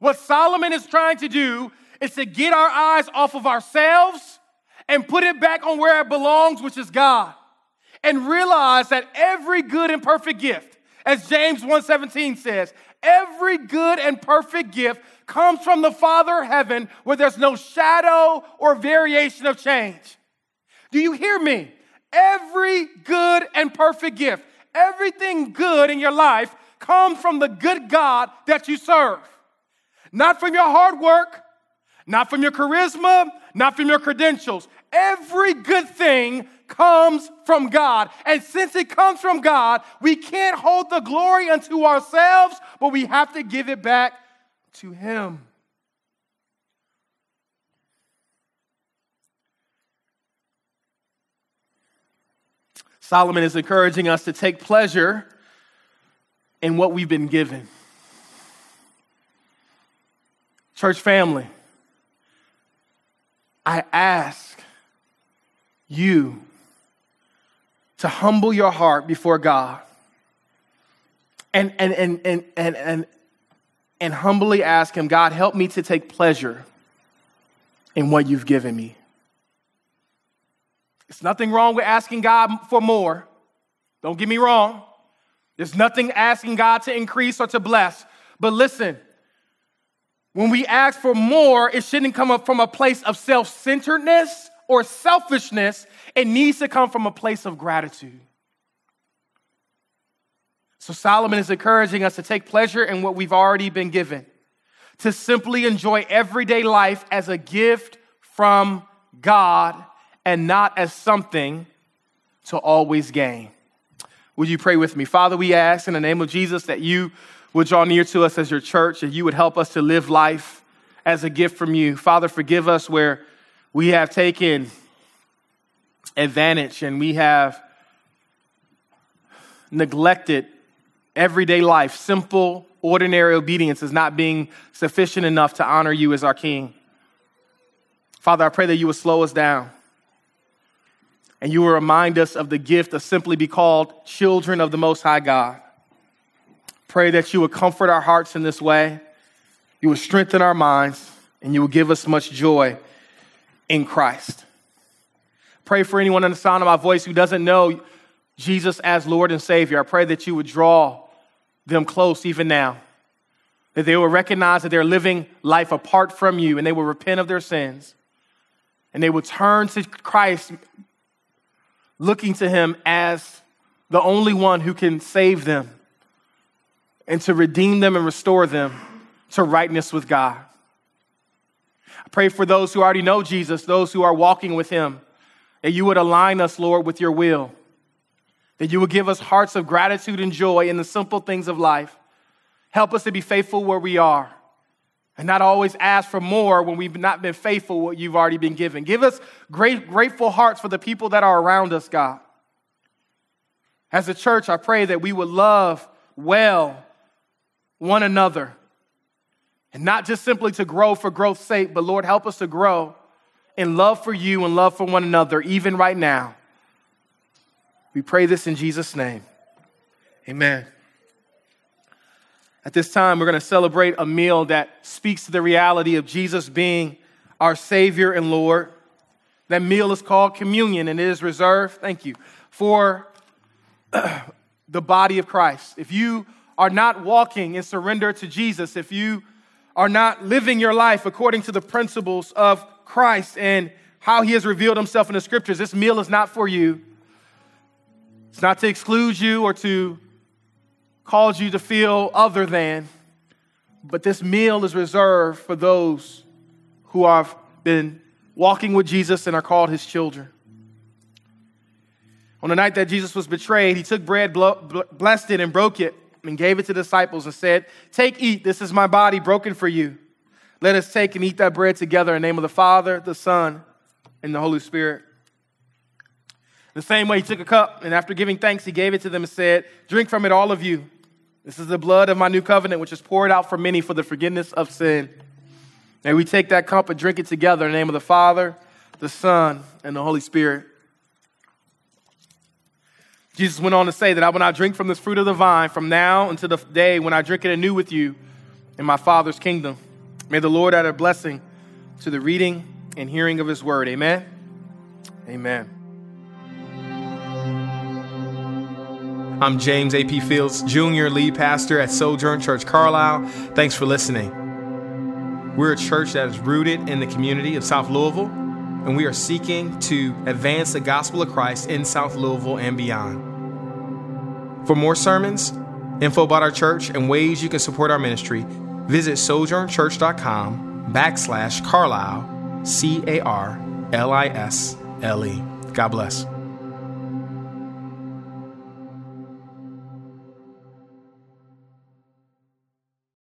What 0.00 0.18
Solomon 0.18 0.72
is 0.72 0.86
trying 0.86 1.18
to 1.18 1.28
do 1.28 1.70
is 2.00 2.14
to 2.14 2.24
get 2.24 2.52
our 2.52 2.68
eyes 2.68 3.08
off 3.14 3.34
of 3.34 3.46
ourselves 3.46 4.38
and 4.88 5.06
put 5.06 5.22
it 5.22 5.40
back 5.40 5.66
on 5.66 5.78
where 5.78 6.00
it 6.00 6.08
belongs, 6.08 6.62
which 6.62 6.78
is 6.78 6.90
God. 6.90 7.34
And 8.02 8.28
realize 8.28 8.88
that 8.88 9.08
every 9.14 9.62
good 9.62 9.90
and 9.90 10.02
perfect 10.02 10.40
gift, 10.40 10.78
as 11.04 11.28
James 11.28 11.62
1:17 11.62 12.36
says, 12.36 12.72
every 13.02 13.58
good 13.58 13.98
and 13.98 14.20
perfect 14.20 14.72
gift 14.72 15.00
comes 15.26 15.60
from 15.62 15.82
the 15.82 15.92
Father 15.92 16.44
heaven 16.44 16.88
where 17.04 17.16
there's 17.16 17.38
no 17.38 17.56
shadow 17.56 18.44
or 18.58 18.74
variation 18.74 19.46
of 19.46 19.56
change. 19.58 20.16
Do 20.90 20.98
you 20.98 21.12
hear 21.12 21.38
me? 21.38 21.72
Every 22.12 22.86
good 23.04 23.44
and 23.54 23.72
perfect 23.72 24.16
gift, 24.16 24.42
everything 24.74 25.52
good 25.52 25.90
in 25.90 25.98
your 25.98 26.12
life 26.12 26.54
comes 26.78 27.18
from 27.20 27.38
the 27.38 27.48
good 27.48 27.88
God 27.88 28.30
that 28.46 28.68
you 28.68 28.76
serve. 28.78 29.18
Not 30.10 30.40
from 30.40 30.54
your 30.54 30.64
hard 30.64 31.00
work, 31.00 31.42
not 32.06 32.30
from 32.30 32.42
your 32.42 32.52
charisma, 32.52 33.28
not 33.54 33.76
from 33.76 33.88
your 33.88 33.98
credentials. 33.98 34.66
Every 34.92 35.54
good 35.54 35.88
thing 35.88 36.48
comes 36.66 37.30
from 37.44 37.68
God. 37.68 38.10
And 38.24 38.42
since 38.42 38.74
it 38.76 38.88
comes 38.88 39.20
from 39.20 39.40
God, 39.40 39.82
we 40.00 40.16
can't 40.16 40.58
hold 40.58 40.90
the 40.90 41.00
glory 41.00 41.50
unto 41.50 41.84
ourselves, 41.84 42.56
but 42.80 42.92
we 42.92 43.06
have 43.06 43.32
to 43.34 43.42
give 43.42 43.68
it 43.68 43.82
back 43.82 44.14
to 44.74 44.92
Him. 44.92 45.40
Solomon 53.00 53.42
is 53.42 53.56
encouraging 53.56 54.06
us 54.06 54.24
to 54.24 54.34
take 54.34 54.60
pleasure 54.60 55.26
in 56.60 56.76
what 56.76 56.92
we've 56.92 57.08
been 57.08 57.26
given. 57.26 57.66
Church 60.74 61.00
family, 61.00 61.46
I 63.64 63.84
ask 63.92 64.62
you 65.88 66.42
to 67.98 68.08
humble 68.08 68.52
your 68.52 68.70
heart 68.70 69.06
before 69.06 69.38
God 69.38 69.80
and, 71.52 71.72
and, 71.78 71.92
and, 71.92 72.20
and, 72.24 72.44
and, 72.56 72.76
and, 72.76 73.06
and 74.00 74.14
humbly 74.14 74.62
ask 74.62 74.94
Him, 74.94 75.08
God, 75.08 75.32
help 75.32 75.54
me 75.54 75.68
to 75.68 75.82
take 75.82 76.08
pleasure 76.08 76.64
in 77.96 78.10
what 78.10 78.28
you've 78.28 78.46
given 78.46 78.76
me. 78.76 78.94
There's 81.08 81.22
nothing 81.22 81.50
wrong 81.50 81.74
with 81.74 81.84
asking 81.84 82.20
God 82.20 82.50
for 82.68 82.80
more. 82.80 83.26
Don't 84.02 84.18
get 84.18 84.28
me 84.28 84.38
wrong. 84.38 84.82
There's 85.56 85.74
nothing 85.74 86.12
asking 86.12 86.56
God 86.56 86.82
to 86.82 86.94
increase 86.94 87.40
or 87.40 87.46
to 87.48 87.58
bless. 87.58 88.04
But 88.38 88.52
listen, 88.52 88.98
when 90.34 90.50
we 90.50 90.66
ask 90.66 91.00
for 91.00 91.14
more, 91.14 91.68
it 91.70 91.82
shouldn't 91.82 92.14
come 92.14 92.30
up 92.30 92.46
from 92.46 92.60
a 92.60 92.68
place 92.68 93.02
of 93.02 93.16
self 93.16 93.48
centeredness 93.48 94.50
or 94.68 94.84
selfishness. 94.84 95.86
It 96.14 96.26
needs 96.26 96.60
to 96.60 96.68
come 96.68 96.90
from 96.90 97.06
a 97.06 97.10
place 97.10 97.46
of 97.46 97.58
gratitude. 97.58 98.20
So 100.78 100.92
Solomon 100.92 101.38
is 101.38 101.50
encouraging 101.50 102.04
us 102.04 102.16
to 102.16 102.22
take 102.22 102.46
pleasure 102.46 102.84
in 102.84 103.02
what 103.02 103.14
we've 103.14 103.32
already 103.32 103.68
been 103.68 103.90
given, 103.90 104.24
to 104.98 105.12
simply 105.12 105.66
enjoy 105.66 106.06
everyday 106.08 106.62
life 106.62 107.04
as 107.10 107.28
a 107.28 107.36
gift 107.36 107.98
from 108.20 108.84
God 109.20 109.74
and 110.24 110.46
not 110.46 110.78
as 110.78 110.92
something 110.92 111.66
to 112.46 112.56
always 112.56 113.10
gain. 113.10 113.50
Would 114.36 114.48
you 114.48 114.56
pray 114.56 114.76
with 114.76 114.96
me? 114.96 115.04
Father, 115.04 115.36
we 115.36 115.52
ask 115.52 115.88
in 115.88 115.94
the 115.94 116.00
name 116.00 116.20
of 116.20 116.28
Jesus 116.28 116.64
that 116.64 116.80
you 116.80 117.10
would 117.52 117.66
draw 117.66 117.84
near 117.84 118.04
to 118.04 118.24
us 118.24 118.38
as 118.38 118.50
your 118.50 118.60
church, 118.60 119.02
and 119.02 119.12
you 119.12 119.24
would 119.24 119.34
help 119.34 119.58
us 119.58 119.72
to 119.72 119.82
live 119.82 120.08
life 120.08 120.62
as 121.04 121.24
a 121.24 121.30
gift 121.30 121.56
from 121.56 121.74
you. 121.74 121.96
Father, 121.96 122.28
forgive 122.28 122.68
us 122.68 122.88
where 122.88 123.22
we 123.78 123.90
have 123.90 124.10
taken 124.10 124.68
advantage 126.16 126.82
and 126.82 126.98
we 126.98 127.14
have 127.14 127.62
neglected 129.70 130.48
everyday 131.14 131.60
life. 131.60 131.94
Simple, 131.94 132.66
ordinary 132.82 133.36
obedience 133.36 133.80
is 133.80 133.92
not 133.92 134.16
being 134.16 134.48
sufficient 134.72 135.24
enough 135.24 135.54
to 135.54 135.64
honor 135.64 135.92
you 135.92 136.12
as 136.12 136.24
our 136.24 136.34
King. 136.34 136.74
Father, 138.18 138.44
I 138.44 138.48
pray 138.48 138.66
that 138.66 138.74
you 138.74 138.88
would 138.88 138.96
slow 138.96 139.22
us 139.22 139.32
down 139.32 139.70
and 141.40 141.52
you 141.52 141.60
will 141.60 141.68
remind 141.68 142.18
us 142.18 142.34
of 142.34 142.50
the 142.50 142.58
gift 142.58 142.92
of 142.94 143.02
simply 143.04 143.36
be 143.36 143.46
called 143.46 144.04
children 144.04 144.60
of 144.60 144.72
the 144.72 144.78
Most 144.78 145.02
High 145.02 145.20
God. 145.20 145.60
Pray 146.88 147.12
that 147.12 147.32
you 147.32 147.42
would 147.42 147.52
comfort 147.52 147.90
our 147.90 148.00
hearts 148.00 148.34
in 148.34 148.42
this 148.42 148.60
way, 148.60 148.98
you 149.80 149.88
would 149.88 149.98
strengthen 149.98 150.42
our 150.42 150.52
minds, 150.52 151.12
and 151.40 151.54
you 151.54 151.60
will 151.60 151.68
give 151.68 151.92
us 151.92 152.08
much 152.08 152.32
joy 152.32 152.76
in 153.68 153.84
Christ. 153.84 154.44
Pray 155.64 155.82
for 155.82 156.00
anyone 156.00 156.24
in 156.24 156.30
the 156.30 156.36
sound 156.36 156.62
of 156.62 156.66
my 156.66 156.76
voice 156.76 157.04
who 157.04 157.12
doesn't 157.12 157.44
know 157.44 157.80
Jesus 158.36 158.80
as 158.80 159.06
Lord 159.06 159.30
and 159.30 159.42
Savior. 159.42 159.80
I 159.80 159.82
pray 159.82 160.04
that 160.06 160.26
you 160.26 160.34
would 160.34 160.46
draw 160.46 161.04
them 161.66 161.84
close 161.84 162.24
even 162.24 162.48
now, 162.48 162.78
that 163.74 163.84
they 163.84 163.96
will 163.96 164.08
recognize 164.08 164.62
that 164.62 164.70
they're 164.70 164.84
living 164.84 165.26
life 165.42 165.72
apart 165.72 166.16
from 166.16 166.38
you, 166.38 166.56
and 166.56 166.66
they 166.66 166.72
will 166.72 166.84
repent 166.84 167.20
of 167.20 167.28
their 167.28 167.40
sins, 167.40 167.94
and 168.94 169.02
they 169.02 169.10
will 169.10 169.22
turn 169.22 169.68
to 169.68 169.84
Christ 169.84 170.52
looking 171.98 172.32
to 172.34 172.48
him 172.48 172.76
as 172.86 173.42
the 173.90 174.00
only 174.00 174.32
one 174.32 174.60
who 174.60 174.72
can 174.72 175.00
save 175.00 175.44
them 175.44 175.70
and 177.06 177.20
to 177.22 177.34
redeem 177.34 177.80
them 177.80 177.96
and 177.96 178.04
restore 178.04 178.46
them 178.46 178.74
to 179.30 179.42
rightness 179.42 179.92
with 179.92 180.06
God. 180.06 180.38
I 182.04 182.08
pray 182.10 182.28
for 182.28 182.46
those 182.46 182.72
who 182.72 182.82
already 182.82 183.02
know 183.02 183.22
Jesus, 183.22 183.64
those 183.64 183.92
who 183.92 184.02
are 184.02 184.14
walking 184.14 184.54
with 184.54 184.70
him, 184.70 185.00
that 185.62 185.72
you 185.72 185.84
would 185.84 185.96
align 185.96 186.40
us, 186.40 186.58
Lord, 186.58 186.86
with 186.86 187.00
your 187.00 187.12
will, 187.12 187.52
that 188.58 188.72
you 188.72 188.80
would 188.80 188.90
give 188.90 189.08
us 189.08 189.18
hearts 189.18 189.56
of 189.56 189.66
gratitude 189.66 190.20
and 190.20 190.32
joy 190.32 190.68
in 190.68 190.76
the 190.76 190.84
simple 190.84 191.20
things 191.20 191.48
of 191.48 191.58
life. 191.58 191.96
Help 192.70 192.94
us 192.94 193.04
to 193.04 193.12
be 193.12 193.20
faithful 193.20 193.64
where 193.64 193.78
we 193.78 193.96
are 193.96 194.32
and 195.18 195.26
not 195.26 195.42
always 195.42 195.74
ask 195.80 196.08
for 196.08 196.20
more 196.20 196.62
when 196.62 196.76
we've 196.76 196.96
not 196.96 197.20
been 197.20 197.34
faithful 197.34 197.80
what 197.80 197.98
you've 197.98 198.14
already 198.14 198.38
been 198.38 198.54
given. 198.54 198.84
Give 198.84 199.02
us 199.02 199.20
great, 199.50 199.88
grateful 199.88 200.30
hearts 200.30 200.60
for 200.60 200.68
the 200.68 200.78
people 200.78 201.08
that 201.08 201.24
are 201.24 201.40
around 201.40 201.72
us, 201.72 201.88
God. 201.88 202.20
As 203.90 204.08
a 204.08 204.14
church, 204.14 204.48
I 204.48 204.56
pray 204.56 204.84
that 204.84 205.02
we 205.02 205.12
would 205.12 205.28
love 205.28 205.86
well 206.14 206.84
one 207.78 208.04
another 208.04 208.54
and 209.72 209.84
not 209.84 210.06
just 210.06 210.24
simply 210.24 210.52
to 210.52 210.64
grow 210.64 210.94
for 210.94 211.10
growth's 211.10 211.44
sake, 211.44 211.74
but 211.74 211.84
Lord, 211.84 212.04
help 212.04 212.26
us 212.26 212.38
to 212.38 212.46
grow 212.46 212.94
in 213.56 213.76
love 213.76 214.02
for 214.02 214.14
you 214.14 214.44
and 214.44 214.54
love 214.54 214.76
for 214.76 214.84
one 214.84 215.04
another, 215.04 215.40
even 215.40 215.76
right 215.76 215.96
now. 215.96 216.34
We 217.92 218.02
pray 218.02 218.26
this 218.26 218.46
in 218.46 218.54
Jesus' 218.54 218.94
name. 218.94 219.22
Amen. 220.28 220.66
At 222.64 222.72
this 222.72 222.92
time, 222.92 223.18
we're 223.18 223.26
going 223.26 223.34
to 223.34 223.40
celebrate 223.40 223.94
a 223.98 224.06
meal 224.06 224.44
that 224.46 224.70
speaks 224.82 225.24
to 225.26 225.32
the 225.32 225.42
reality 225.42 225.96
of 225.96 226.06
Jesus 226.06 226.48
being 226.48 226.96
our 227.40 227.56
Savior 227.56 228.12
and 228.12 228.30
Lord. 228.30 228.72
That 229.48 229.62
meal 229.62 229.90
is 229.90 230.02
called 230.02 230.34
communion 230.34 230.88
and 230.88 231.00
it 231.00 231.08
is 231.08 231.22
reserved, 231.22 231.80
thank 231.80 232.04
you, 232.04 232.14
for 232.50 233.08
the 234.68 234.82
body 234.82 235.18
of 235.18 235.26
Christ. 235.26 235.74
If 235.78 235.90
you 235.90 236.26
are 236.58 236.70
not 236.70 237.02
walking 237.02 237.54
in 237.54 237.62
surrender 237.62 238.12
to 238.12 238.26
Jesus, 238.26 238.76
if 238.76 238.92
you 238.92 239.22
are 239.78 239.88
not 239.88 240.24
living 240.24 240.58
your 240.58 240.74
life 240.74 241.06
according 241.06 241.40
to 241.40 241.52
the 241.52 241.60
principles 241.60 242.32
of 242.32 242.66
Christ 242.84 243.38
and 243.38 243.70
how 244.00 244.22
he 244.22 244.32
has 244.32 244.44
revealed 244.44 244.76
himself 244.76 245.08
in 245.08 245.14
the 245.14 245.20
scriptures, 245.20 245.56
this 245.56 245.72
meal 245.72 246.00
is 246.00 246.08
not 246.08 246.30
for 246.30 246.48
you. 246.48 246.82
It's 248.30 248.42
not 248.42 248.58
to 248.58 248.66
exclude 248.66 249.20
you 249.20 249.44
or 249.44 249.54
to 249.54 249.96
cause 251.04 251.40
you 251.40 251.52
to 251.52 251.60
feel 251.60 252.10
other 252.12 252.44
than, 252.44 252.88
but 253.84 254.02
this 254.02 254.20
meal 254.20 254.64
is 254.64 254.74
reserved 254.74 255.38
for 255.38 255.54
those 255.54 256.24
who 256.86 257.06
have 257.06 257.36
been 257.62 258.02
walking 258.34 258.72
with 258.72 258.86
Jesus 258.86 259.28
and 259.28 259.36
are 259.36 259.42
called 259.42 259.70
his 259.70 259.86
children. 259.86 260.28
On 262.42 262.50
the 262.50 262.56
night 262.56 262.74
that 262.74 262.86
Jesus 262.86 263.14
was 263.14 263.28
betrayed, 263.28 263.76
he 263.76 263.84
took 263.84 264.04
bread, 264.04 264.32
blessed 264.32 265.30
it, 265.30 265.38
and 265.38 265.52
broke 265.52 265.78
it, 265.78 265.94
and 266.28 266.36
gave 266.36 266.58
it 266.58 266.66
to 266.66 266.74
the 266.74 266.82
disciples 266.82 267.24
and 267.24 267.34
said, 267.34 267.66
Take, 267.90 268.22
eat, 268.22 268.44
this 268.44 268.60
is 268.60 268.72
my 268.72 268.86
body 268.86 269.18
broken 269.18 269.54
for 269.54 269.66
you. 269.66 269.96
Let 270.60 270.76
us 270.76 270.92
take 270.92 271.14
and 271.16 271.24
eat 271.24 271.38
that 271.38 271.54
bread 271.54 271.76
together 271.76 272.14
in 272.14 272.22
the 272.22 272.28
name 272.28 272.36
of 272.36 272.42
the 272.42 272.48
Father, 272.48 273.00
the 273.00 273.14
Son, 273.14 273.64
and 274.22 274.34
the 274.34 274.40
Holy 274.40 274.60
Spirit. 274.60 275.02
The 276.74 276.82
same 276.82 277.08
way, 277.08 277.20
he 277.20 277.22
took 277.22 277.40
a 277.40 277.44
cup, 277.44 277.82
and 277.82 277.94
after 277.94 278.12
giving 278.14 278.36
thanks, 278.36 278.64
he 278.64 278.72
gave 278.72 278.94
it 278.94 279.00
to 279.02 279.08
them 279.08 279.22
and 279.22 279.30
said, 279.30 279.64
Drink 279.88 280.10
from 280.10 280.24
it, 280.26 280.32
all 280.32 280.52
of 280.52 280.62
you. 280.62 280.84
This 281.44 281.58
is 281.58 281.66
the 281.66 281.78
blood 281.78 282.10
of 282.10 282.18
my 282.18 282.28
new 282.28 282.42
covenant, 282.42 282.80
which 282.80 282.92
is 282.92 283.00
poured 283.00 283.30
out 283.30 283.48
for 283.48 283.56
many 283.56 283.80
for 283.80 283.94
the 283.94 284.02
forgiveness 284.02 284.52
of 284.52 284.70
sin. 284.70 285.08
May 286.04 286.12
we 286.12 286.24
take 286.24 286.50
that 286.50 286.66
cup 286.66 286.90
and 286.90 286.98
drink 286.98 287.18
it 287.18 287.26
together 287.26 287.64
in 287.64 287.72
the 287.72 287.78
name 287.78 287.88
of 287.88 287.94
the 287.94 288.00
Father, 288.00 288.54
the 288.98 289.08
Son, 289.08 289.62
and 289.82 289.96
the 289.96 290.02
Holy 290.02 290.20
Spirit. 290.20 290.66
Jesus 293.38 293.60
went 293.60 293.72
on 293.72 293.86
to 293.86 293.92
say 293.92 294.14
that 294.14 294.24
I 294.24 294.30
will 294.30 294.40
not 294.40 294.56
drink 294.56 294.74
from 294.74 294.88
this 294.88 294.98
fruit 294.98 295.16
of 295.16 295.24
the 295.24 295.32
vine 295.32 295.68
from 295.68 295.88
now 295.88 296.28
until 296.28 296.48
the 296.48 296.56
day 296.56 296.98
when 296.98 297.12
I 297.12 297.22
drink 297.22 297.44
it 297.44 297.52
anew 297.52 297.72
with 297.72 297.92
you 297.92 298.16
in 298.76 298.84
my 298.84 298.96
Father's 298.96 299.38
kingdom. 299.38 299.76
May 300.28 300.40
the 300.40 300.50
Lord 300.50 300.74
add 300.74 300.86
a 300.86 300.92
blessing 300.92 301.40
to 302.00 302.10
the 302.10 302.20
reading 302.20 302.66
and 302.96 303.08
hearing 303.08 303.38
of 303.38 303.46
his 303.46 303.62
word. 303.62 303.86
Amen. 303.86 304.26
Amen. 305.28 305.70
I'm 309.40 309.60
James 309.60 309.94
A.P. 309.94 310.18
Fields, 310.18 310.64
Junior 310.64 311.08
Lead 311.08 311.36
Pastor 311.36 311.78
at 311.78 311.92
Sojourn 311.92 312.40
Church 312.40 312.66
Carlisle. 312.66 313.28
Thanks 313.54 313.76
for 313.76 313.86
listening. 313.86 314.34
We're 315.56 315.74
a 315.74 315.76
church 315.76 316.14
that 316.14 316.26
is 316.26 316.40
rooted 316.40 316.88
in 316.88 316.98
the 316.98 317.06
community 317.06 317.54
of 317.54 317.62
South 317.62 317.88
Louisville, 317.88 318.26
and 318.26 318.96
we 318.96 319.04
are 319.04 319.12
seeking 319.12 319.78
to 319.78 320.12
advance 320.26 320.72
the 320.72 320.80
gospel 320.80 321.22
of 321.22 321.28
Christ 321.28 321.70
in 321.70 321.84
South 321.84 322.16
Louisville 322.16 322.58
and 322.58 322.76
beyond. 322.76 323.27
For 324.68 324.76
more 324.76 324.94
sermons, 324.94 325.50
info 326.02 326.24
about 326.24 326.42
our 326.42 326.50
church, 326.50 326.90
and 326.90 327.08
ways 327.08 327.42
you 327.42 327.48
can 327.48 327.58
support 327.58 327.90
our 327.90 327.98
ministry, 327.98 328.44
visit 328.86 329.14
sojournchurch.com 329.14 330.92
backslash 330.92 331.64
Carlisle, 331.64 332.66
C 332.66 333.02
A 333.06 333.20
R 333.20 333.58
L 333.94 334.12
I 334.12 334.26
S 334.26 334.76
L 335.00 335.24
E. 335.24 335.42
God 335.72 335.88
bless. 335.88 336.26